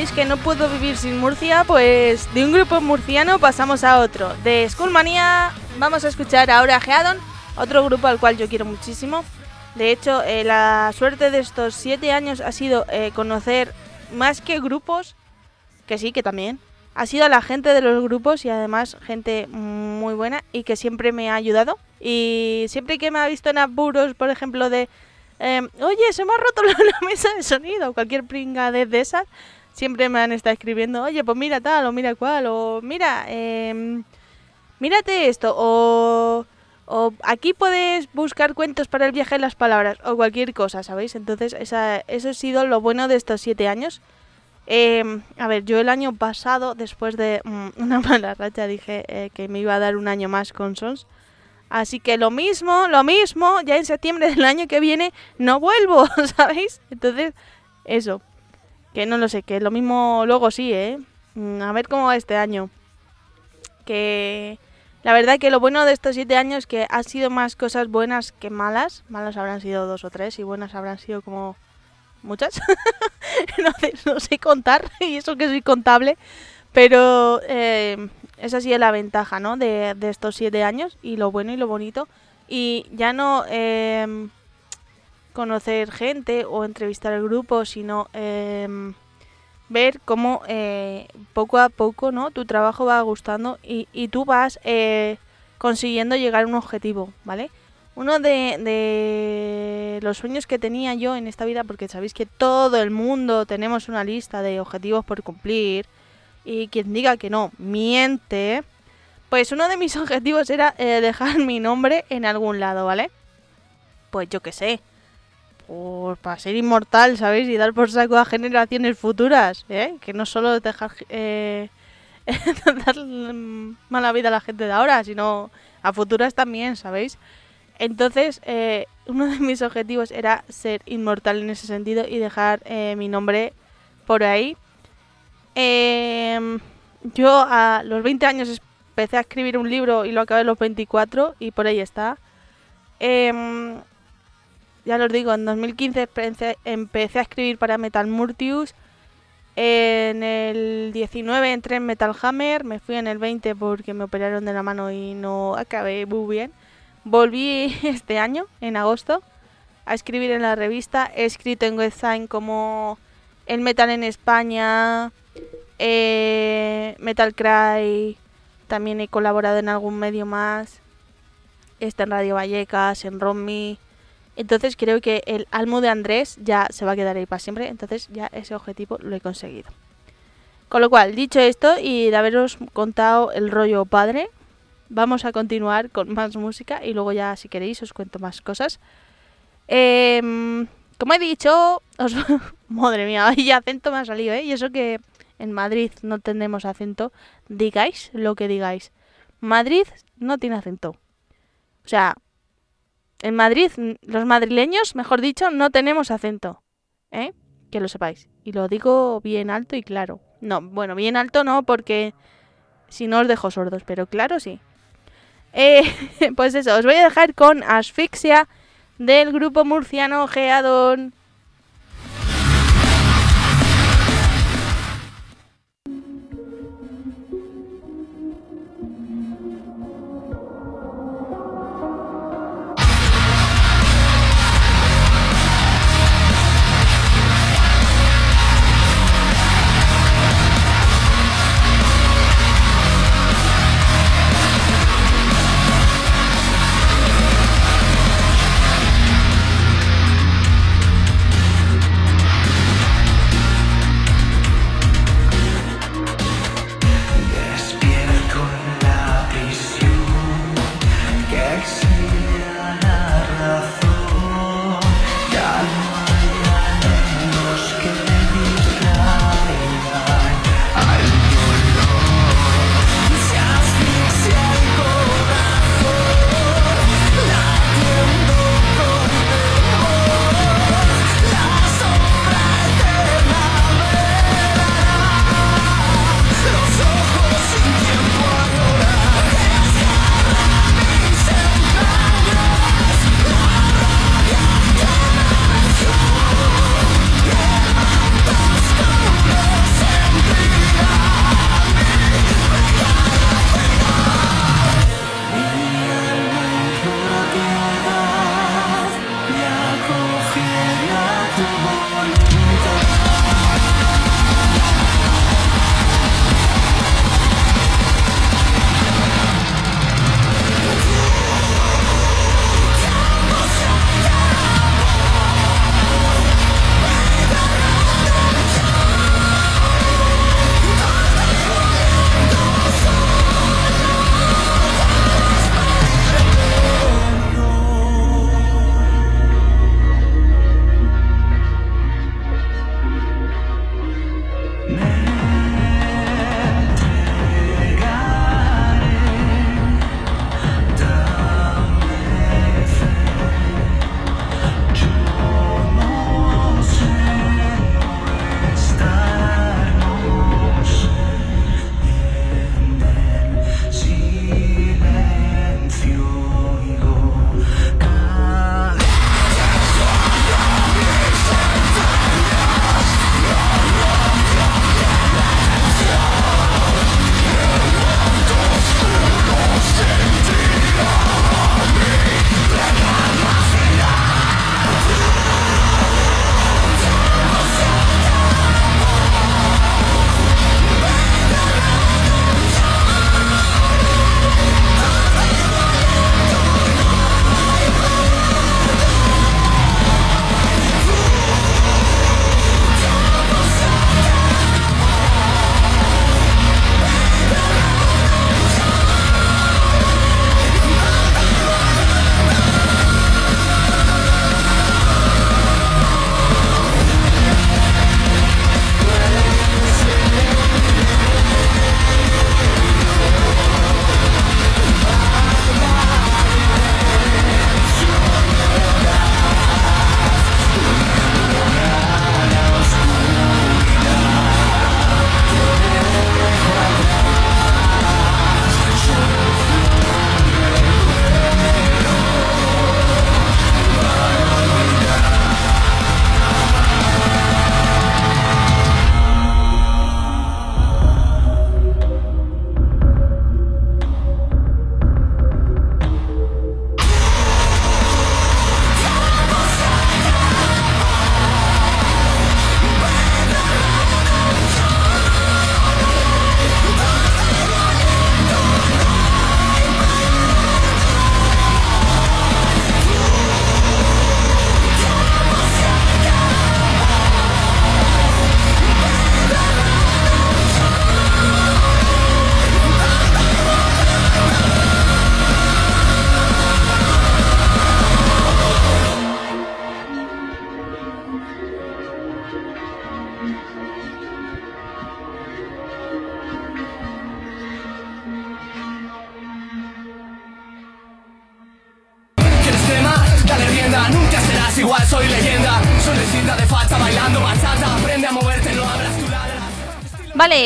[0.00, 4.34] Sabéis que no puedo vivir sin Murcia, pues de un grupo murciano pasamos a otro.
[4.44, 7.18] De Schoolmania vamos a escuchar ahora a Geadon,
[7.54, 9.26] otro grupo al cual yo quiero muchísimo.
[9.74, 13.74] De hecho, eh, la suerte de estos siete años ha sido eh, conocer
[14.14, 15.16] más que grupos,
[15.86, 16.58] que sí, que también,
[16.94, 21.12] ha sido la gente de los grupos y además gente muy buena y que siempre
[21.12, 21.78] me ha ayudado.
[22.00, 24.88] Y siempre que me ha visto en apuros, por ejemplo, de
[25.42, 26.74] Em, oye, se me ha roto la,
[27.06, 29.24] mesa de sonido, cualquier pringa de esas,
[29.80, 34.02] siempre me han estado escribiendo, oye, pues mira tal, o mira cual, o mira, eh,
[34.78, 36.44] mírate esto, o,
[36.84, 41.14] o aquí puedes buscar cuentos para el viaje de las palabras, o cualquier cosa, ¿sabéis?
[41.14, 44.02] Entonces, esa, eso ha sido lo bueno de estos siete años.
[44.66, 49.30] Em, a ver, yo el año pasado, después de mm, una mala racha, dije eh,
[49.32, 51.06] que me iba a dar un año más con Sons.
[51.70, 56.06] Así que lo mismo, lo mismo, ya en septiembre del año que viene no vuelvo,
[56.36, 56.82] ¿sabéis?
[56.90, 57.32] Entonces,
[57.86, 58.20] eso.
[58.94, 60.98] Que no lo sé, que lo mismo luego sí, ¿eh?
[61.34, 62.70] Mm, a ver cómo va este año.
[63.84, 64.58] Que
[65.02, 67.88] la verdad que lo bueno de estos siete años es que ha sido más cosas
[67.88, 69.04] buenas que malas.
[69.08, 71.56] Malas habrán sido dos o tres y buenas habrán sido como
[72.22, 72.60] muchas.
[74.04, 76.18] no, sé, contar y eso que soy contable.
[76.72, 79.56] Pero eh, esa sí es la ventaja, ¿no?
[79.56, 82.06] De, estos siete años y lo bueno y lo bonito.
[82.46, 84.30] Y ya no em,
[85.32, 88.94] conocer gente o entrevistar al grupo, sino em,
[89.68, 92.30] ver cómo eh, poco a poco, ¿no?
[92.30, 95.16] Tu trabajo va gustando y, y tú vas eh,
[95.58, 97.50] consiguiendo llegar a un objetivo, ¿vale?
[97.96, 102.80] Uno de, de, los sueños que tenía yo en esta vida, porque sabéis que todo
[102.80, 105.86] el mundo tenemos una lista de objetivos por cumplir,
[106.44, 108.62] y quien diga que no, miente.
[109.28, 113.10] Pues uno de mis objetivos era eh, dejar mi nombre en algún lado, ¿vale?
[114.10, 114.80] Pues yo qué sé.
[115.70, 117.48] Pues para ser inmortal, ¿sabéis?
[117.48, 119.96] Y dar por saco a generaciones futuras, ¿eh?
[120.00, 120.90] Que no solo dejar...
[121.08, 121.68] Eh,
[122.84, 122.96] dar
[123.88, 125.50] mala vida a la gente de ahora, sino
[125.82, 127.18] a futuras también, ¿sabéis?
[127.78, 132.94] Entonces, eh, uno de mis objetivos era ser inmortal en ese sentido y dejar eh,
[132.96, 133.52] mi nombre
[134.06, 134.56] por ahí
[135.54, 136.60] Em,
[137.14, 138.60] yo a los 20 años
[138.90, 142.18] empecé a escribir un libro y lo acabé a los 24 y por ahí está.
[142.98, 143.80] Em,
[144.84, 146.08] ya os digo, en 2015
[146.64, 148.74] empecé, a escribir para Metal Murtius.
[149.56, 154.44] En el 19 entré en Metal Hammer, me fui en el 20 porque me operaron
[154.44, 156.52] de la mano y no acabé muy bien.
[157.04, 159.22] Volví este año, en agosto,
[159.86, 161.10] a escribir en la revista.
[161.14, 162.98] He escrito en Websign como
[163.46, 165.12] el metal en España,
[165.78, 168.16] eh, Metal Cry,
[168.70, 170.78] también he colaborado en algún medio más.
[171.80, 173.78] Está en Radio Vallecas, en Romy.
[174.40, 177.68] Entonces creo que el almo de Andrés ya se va a quedar ahí para siempre.
[177.68, 179.70] Entonces ya ese objetivo lo he conseguido.
[180.70, 184.30] Con lo cual, dicho esto y de haberos contado el rollo padre,
[184.88, 188.80] vamos a continuar con más música y luego ya si queréis os cuento más cosas.
[189.68, 190.66] Em,
[190.96, 192.14] como he dicho, os...
[192.70, 194.42] madre mía, y acento me ha salido, ¿eh?
[194.42, 195.00] Y eso que
[195.38, 197.12] en Madrid no tenemos acento,
[197.48, 198.90] digáis lo que digáis.
[199.40, 199.84] Madrid
[200.16, 200.96] no tiene acento.
[201.84, 202.14] O sea,
[203.22, 203.70] en Madrid,
[204.02, 206.62] los madrileños, mejor dicho, no tenemos acento.
[207.10, 207.32] ¿Eh?
[207.70, 208.28] Que lo sepáis.
[208.44, 210.20] Y lo digo bien alto y claro.
[210.40, 212.14] No, bueno, bien alto no, porque
[212.88, 214.60] si no os dejo sordos, pero claro sí.
[215.52, 215.82] Eh,
[216.36, 218.48] pues eso, os voy a dejar con Asfixia
[218.98, 221.14] del grupo murciano Geadon.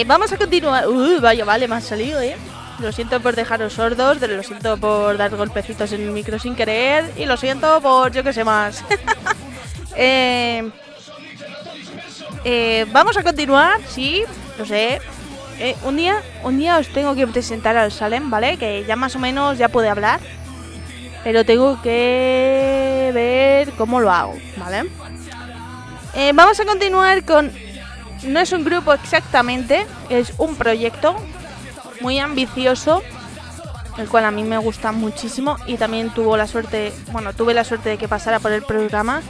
[0.04, 0.88] Vale, vamos a continuar.
[0.88, 2.36] Uy, vaya, vale, me ha salido, ¿eh?
[2.78, 7.10] Lo siento por dejaros sordos, lo siento por dar golpecitos en el micro sin querer
[7.16, 8.84] y lo siento por yo que sé más.
[9.96, 10.70] eh,
[12.44, 14.24] eh, vamos a continuar, sí,
[14.58, 15.00] lo sé.
[15.58, 18.58] Eh, un día, un día os tengo que presentar al Salem, ¿vale?
[18.58, 20.20] Que ya más o menos ya puede hablar,
[21.22, 24.90] pero tengo que ver cómo lo hago, ¿vale?
[26.14, 27.50] Eh, vamos a continuar con
[28.26, 31.16] no es un grupo exactamente, es un proyecto
[32.00, 33.02] muy ambicioso,
[33.98, 37.64] el cual a mí me gusta muchísimo y también tuvo la suerte, bueno, tuve la
[37.64, 39.22] suerte de que pasara por el programa.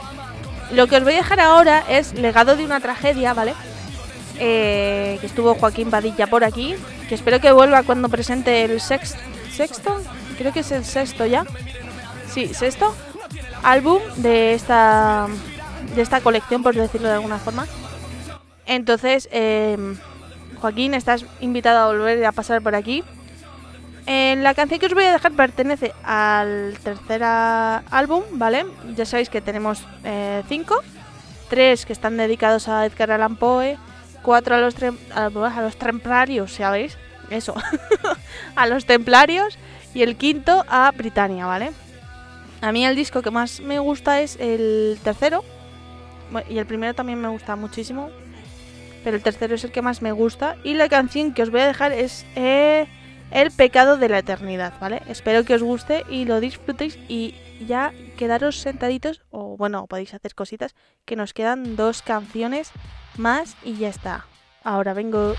[0.73, 3.55] Lo que os voy a dejar ahora es Legado de una tragedia, ¿vale?
[4.39, 6.75] Eh, que estuvo Joaquín Padilla por aquí,
[7.09, 9.19] que espero que vuelva cuando presente el sexto,
[9.53, 10.01] sexto,
[10.39, 11.45] creo que es el sexto ya,
[12.33, 12.95] sí, sexto
[13.63, 15.29] álbum de esta
[15.95, 17.67] de esta colección, por decirlo de alguna forma.
[18.67, 19.77] Entonces, eh,
[20.61, 23.05] Joaquín, estás invitado a volver a pasar por aquí.
[24.07, 28.67] La canción que os voy a dejar pertenece al tercer álbum, ¿vale?
[28.95, 30.83] Ya sabéis que tenemos eh, cinco.
[31.49, 33.79] Tres que están dedicados a Edgar Allan Poe.
[34.23, 34.75] Cuatro a los,
[35.15, 36.99] a, a los templarios, ¿sabéis?
[37.31, 37.55] Eso.
[38.57, 39.59] a los templarios.
[39.95, 41.73] Y el quinto a Britannia, ¿vale?
[42.61, 45.45] A mí el disco que más me gusta es el tercero.
[46.49, 48.11] Y el primero también me gusta muchísimo
[49.05, 50.57] pero el tercero es el que más me gusta.
[50.65, 52.89] Y la canción que os voy a dejar es eh,
[53.31, 55.03] El pecado de la eternidad, ¿vale?
[55.07, 57.35] Espero que os guste y lo disfrutéis y
[57.67, 60.75] ya quedaros sentaditos, o bueno, podéis hacer cositas,
[61.05, 62.71] que nos quedan dos canciones
[63.17, 64.27] más y ya está.
[64.63, 65.35] Ahora vengo.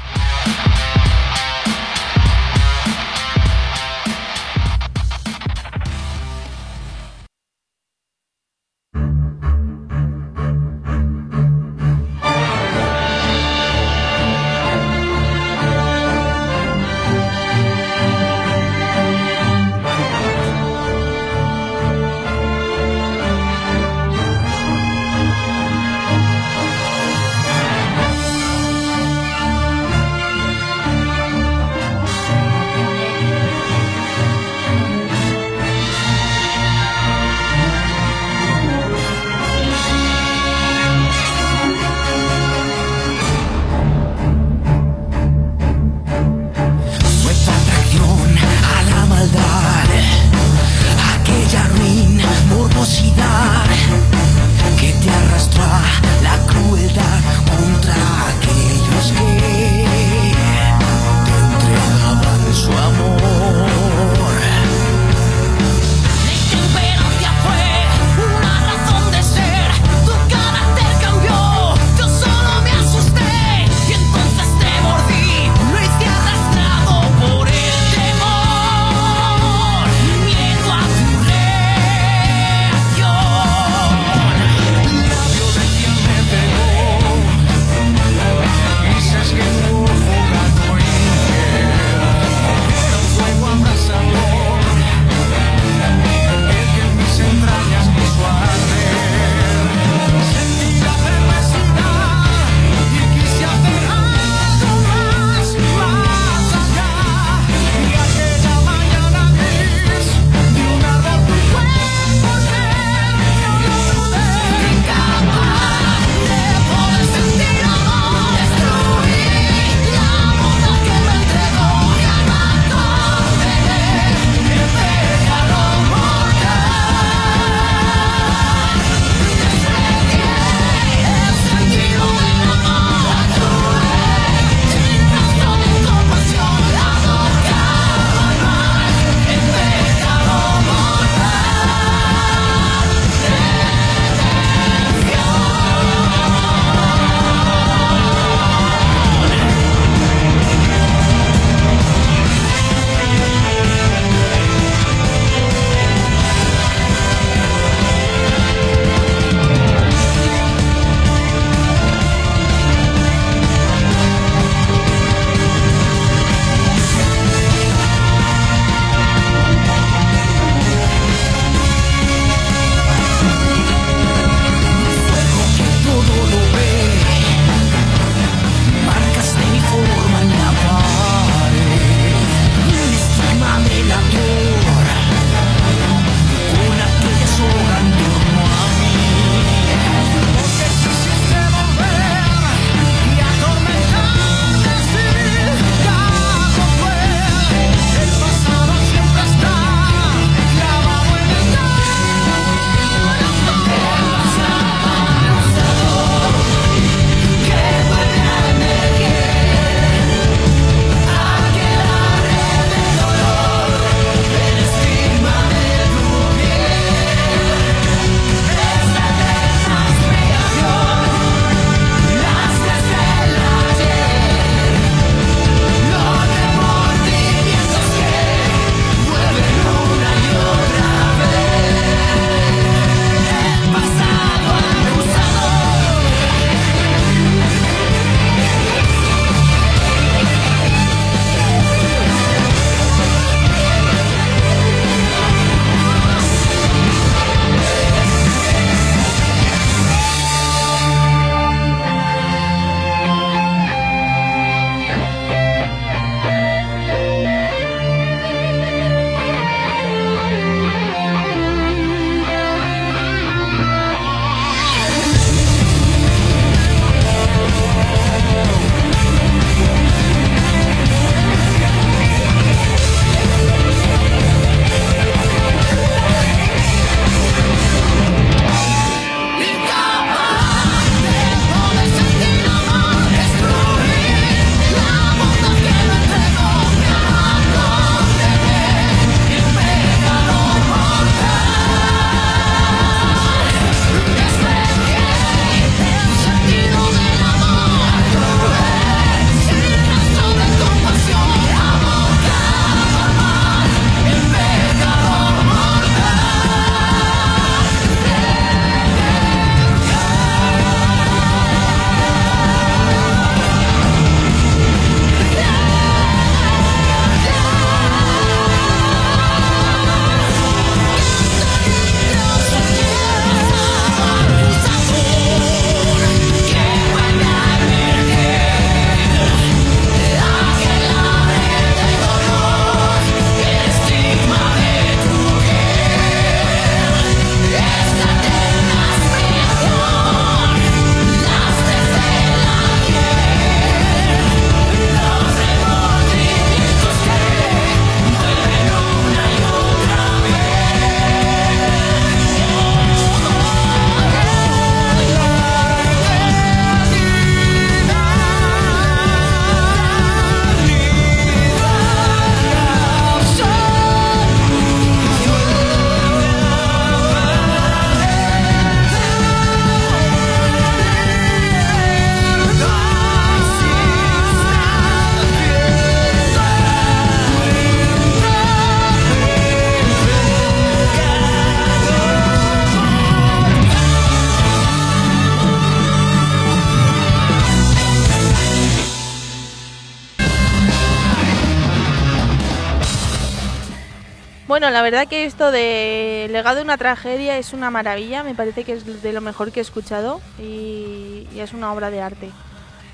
[394.66, 398.64] Bueno, la verdad que esto de legado de una tragedia es una maravilla, me parece
[398.64, 402.32] que es de lo mejor que he escuchado y, y es una obra de arte.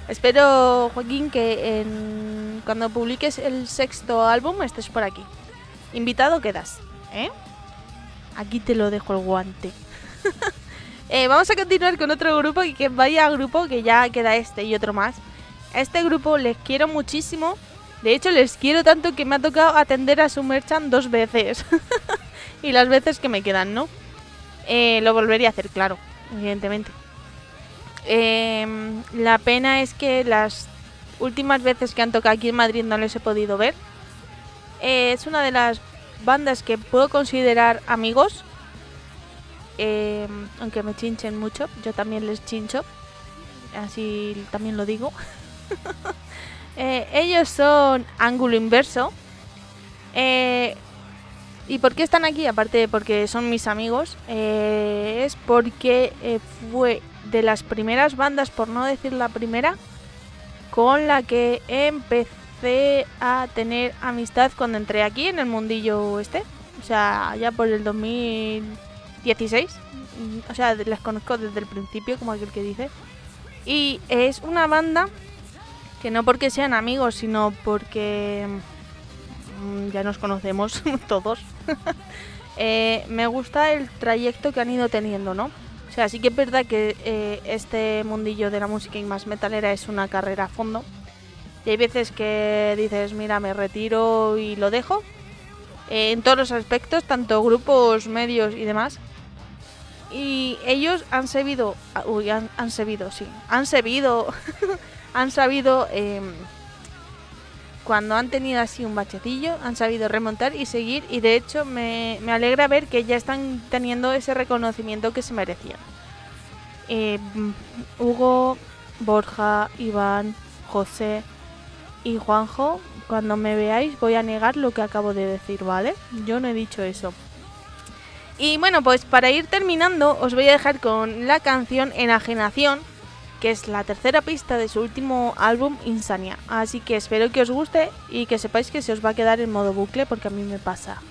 [0.09, 5.23] Espero, Joaquín, que en, cuando publiques el sexto álbum estés por aquí.
[5.93, 6.79] Invitado quedas,
[7.13, 7.29] ¿eh?
[8.35, 9.71] Aquí te lo dejo el guante.
[11.13, 14.63] Eh, vamos a continuar con otro grupo y que vaya grupo que ya queda este
[14.63, 15.15] y otro más.
[15.73, 17.57] A este grupo les quiero muchísimo.
[18.01, 21.65] De hecho, les quiero tanto que me ha tocado atender a su merchant dos veces.
[22.63, 23.87] y las veces que me quedan, ¿no?
[24.67, 25.97] Eh, lo volvería a hacer, claro,
[26.33, 26.91] evidentemente.
[28.05, 30.67] Em, la pena es que las
[31.19, 33.75] últimas veces que han tocado aquí en Madrid no les he podido ver.
[34.81, 35.79] Eh, es una de las
[36.25, 38.43] bandas que puedo considerar amigos.
[39.77, 42.83] em, aunque me chinchen mucho, yo también les chincho.
[43.75, 45.11] Así también lo digo.
[46.77, 49.11] Eh, ellos son ángulo inverso.
[50.13, 50.75] Eh,
[51.67, 52.47] ¿Y por qué están aquí?
[52.47, 56.39] Aparte de porque son mis amigos, eh, es porque eh,
[56.71, 59.77] fue de las primeras bandas, por no decir la primera,
[60.69, 66.43] con la que empecé a tener amistad cuando entré aquí en el mundillo este.
[66.81, 69.71] O sea, ya por el 2016.
[70.19, 72.89] Mm, O sea, las conozco desde el principio, como aquel que dice.
[73.65, 75.07] Y es una banda
[76.01, 78.47] que no porque sean amigos, sino porque
[79.61, 81.39] mm, ya nos conocemos todos.
[82.57, 85.45] Eh, me gusta el trayecto que han ido teniendo, ¿no?
[85.89, 89.25] O sea, sí que es verdad que eh, este mundillo de la música y más
[89.25, 90.83] metalera es una carrera a fondo.
[91.65, 95.01] Y hay veces que dices, mira, me retiro y lo dejo.
[95.89, 98.99] Eh, en todos los aspectos, tanto grupos, medios y demás.
[100.11, 104.33] Y ellos han sabido, ah, uy, han, han sabido, sí, han sabido,
[105.13, 106.33] han sabido, em,
[107.83, 111.03] cuando han tenido así un bachecillo, han sabido remontar y seguir.
[111.09, 115.33] Y de hecho me, me alegra ver que ya están teniendo ese reconocimiento que se
[115.33, 115.79] merecían.
[116.91, 117.51] Mm,
[117.99, 118.57] Hugo,
[118.99, 120.35] Borja, Iván,
[120.67, 121.23] José
[122.03, 125.95] y Juanjo, cuando me veáis voy a negar lo que acabo de decir, ¿vale?
[126.25, 127.13] Yo no he dicho eso.
[128.37, 132.79] Y bueno, pues para ir terminando os voy a dejar con la canción Enajenación,
[133.41, 136.37] que es la tercera pista de su último álbum Insania.
[136.47, 139.41] Así que espero que os guste y que sepáis que se os va a quedar
[139.41, 141.01] en modo bucle porque a mí me pasa.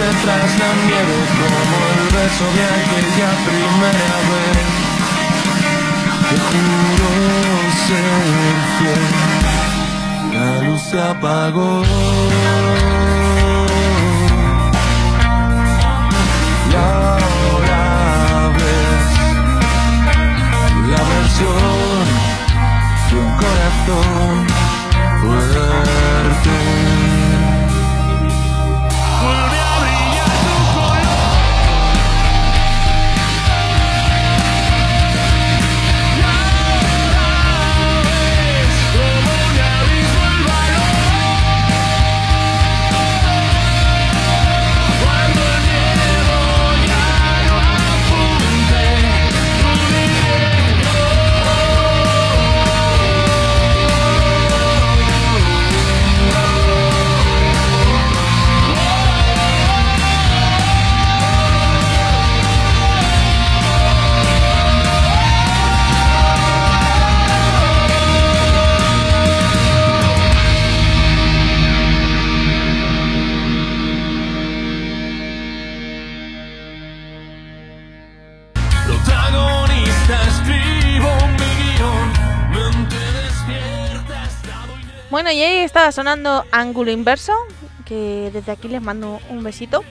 [0.00, 4.68] Reflejarse tras la nieve como el beso de aquella primera vez.
[6.28, 7.10] Te juro
[7.86, 9.06] ser fiel,
[10.34, 11.72] la luz se apagó.
[16.70, 17.82] Y ahora
[18.56, 19.10] ves
[20.90, 22.04] la versión
[23.10, 24.34] de un corazón
[25.20, 26.79] fuerte.
[85.32, 87.32] Y ahí estaba sonando Ángulo Inverso,
[87.84, 89.84] que desde aquí les mando un besito.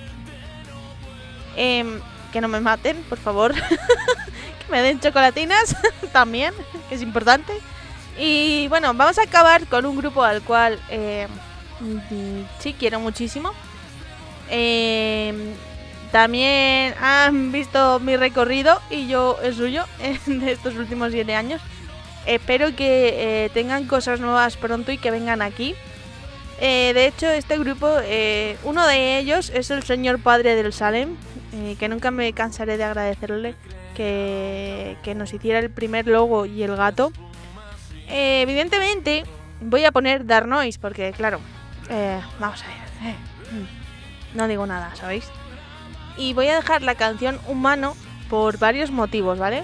[1.56, 2.02] Em,
[2.34, 3.53] que no me maten, por favor.
[3.56, 5.78] que me den chocolatinas
[6.11, 6.53] también,
[6.90, 7.53] que es importante.
[8.18, 13.53] Y bueno, vamos a acabar con un grupo al cual mm, sí quiero muchísimo.
[14.49, 15.53] Em,
[16.11, 19.86] también han visto mi recorrido y yo el suyo
[20.26, 21.61] de estos últimos siete años.
[22.30, 25.74] Espero que eh, tengan cosas nuevas pronto y que vengan aquí.
[26.62, 31.16] Eh, de hecho, este grupo, eh, uno de ellos es el señor padre del Salem,
[31.54, 33.56] eh, que nunca me cansaré de agradecerle
[33.96, 37.12] que, nos hiciera el primer logo y el gato.
[38.08, 39.24] Eh, evidentemente,
[39.60, 41.40] voy a poner Dark Noise, porque claro,
[42.40, 43.16] vamos a ver,
[43.54, 45.26] mm, no digo nada, ¿sabéis?
[46.16, 47.96] Y voy a dejar la canción Humano
[48.30, 49.64] por varios motivos, ¿vale?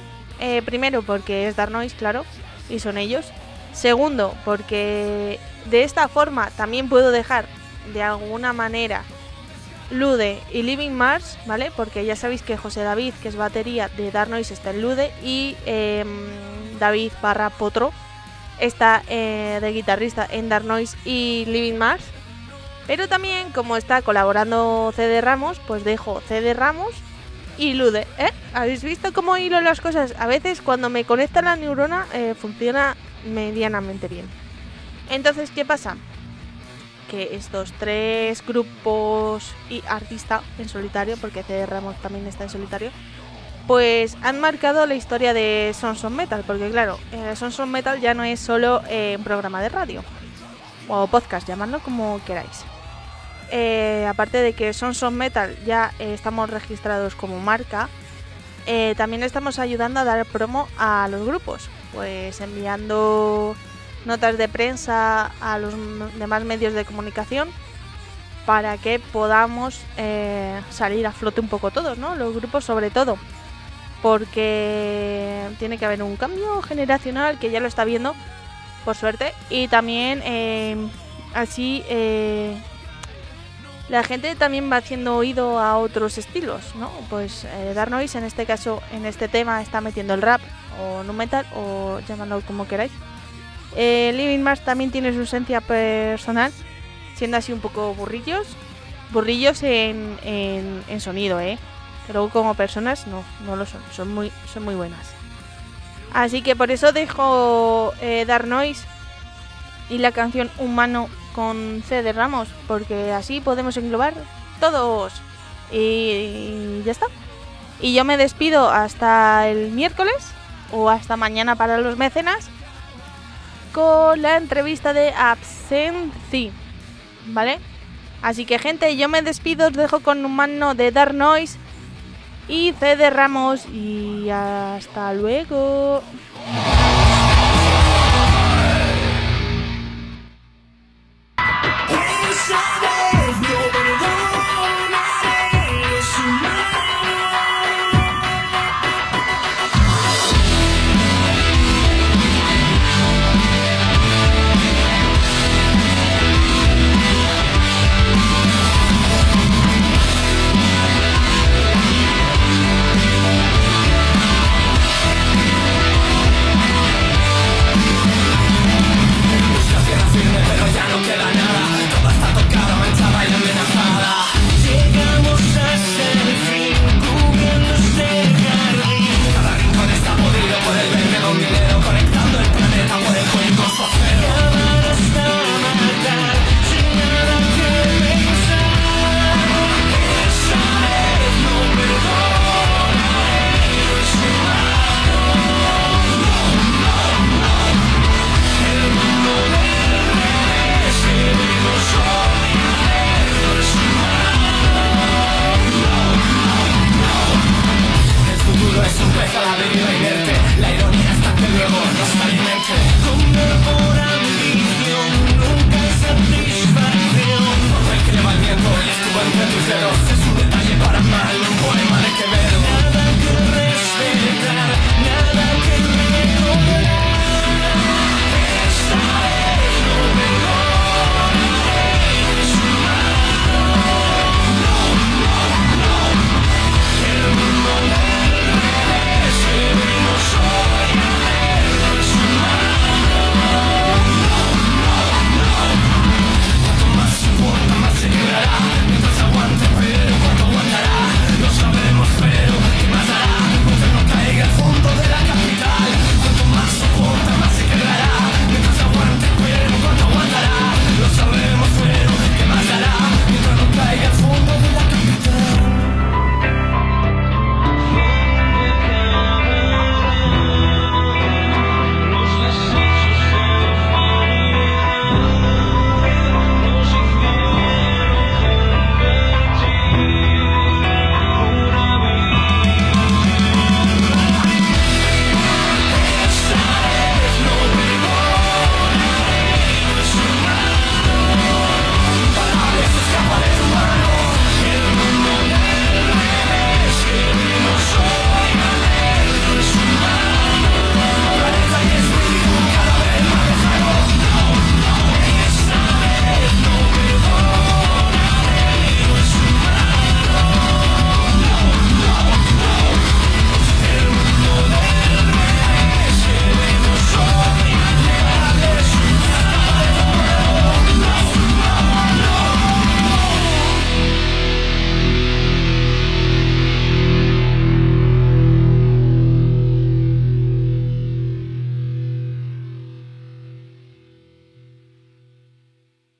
[0.65, 2.25] Primero, porque es Dark Noise, claro,
[2.69, 3.25] y son ellos.
[3.73, 5.39] Segundo, porque
[5.69, 7.45] de esta forma también puedo dejar
[7.93, 9.03] de alguna manera
[9.91, 11.71] Lude y Living Mars, ¿vale?
[11.75, 15.11] Porque ya sabéis que José David, que es batería de Dark Noise, está en Lude
[15.23, 16.07] y em,
[16.79, 17.91] David barra Potro
[18.59, 22.03] está eh, de guitarrista en Dark Noise y Living Mars.
[22.87, 26.93] Pero también, como está colaborando CD Ramos, pues dejo CD Ramos
[27.57, 28.07] y Lude.
[28.17, 28.31] ¿eh?
[28.53, 30.13] ¿Habéis visto cómo hilo las cosas?
[30.17, 32.95] A veces cuando me conecta la neurona eh, funciona
[33.25, 34.25] medianamente bien.
[35.09, 35.97] Entonces, ¿qué pasa?
[37.09, 42.91] Que estos tres grupos y artista en solitario, porque CD Ramos también está en solitario,
[43.67, 47.99] pues han marcado la historia de Sons of Metal, porque claro, eh, Sons of Metal
[47.99, 50.03] ya no es solo eh, un programa de radio
[50.87, 52.65] o podcast, llamadlo como queráis.
[53.51, 57.89] Eh, aparte de que Sons of Metal ya eh, estamos registrados como marca,
[58.65, 63.55] eh, también estamos ayudando a dar promo a los grupos, pues enviando
[64.05, 65.73] notas de prensa a los
[66.17, 67.49] demás medios de comunicación
[68.45, 69.79] para que podamos
[70.69, 72.15] salir a flote un poco todos, ¿no?
[72.15, 73.17] Los grupos sobre todo,
[74.03, 78.15] porque tiene que haber un cambio generacional que ya lo está viendo,
[78.83, 80.21] por suerte, y también
[81.33, 81.83] así
[83.89, 86.89] la gente también va haciendo oído a otros estilos, ¿no?
[87.09, 90.41] Pues eh, Noise en este caso, en este tema, está metiendo el rap
[90.81, 92.91] o nu metal o llamadlo como queráis.
[93.75, 96.51] Eh, Living Mars también tiene su esencia personal,
[97.15, 98.47] siendo así un poco burrillos.
[99.11, 101.59] Burrillos en, en, en sonido, ¿eh?
[102.11, 105.11] Luego como personas no, no lo son, son muy, son muy buenas.
[106.13, 108.85] Así que por eso dejo eh, Dark Noise
[109.89, 114.13] y la canción Humano con C de Ramos, porque así podemos englobar
[114.61, 115.13] todos.
[115.71, 117.07] Y, ya está.
[117.81, 120.15] Y yo me despido hasta el miércoles
[120.71, 122.47] o hasta mañana para los mecenas
[123.73, 126.53] con la entrevista de Absenthy,
[127.27, 127.59] ¿vale?
[128.21, 131.57] Así que gente, yo me despido, os dejo con Humano de Dark Noise
[132.47, 136.01] y C de Ramos y hasta luego.
[142.47, 142.84] shine.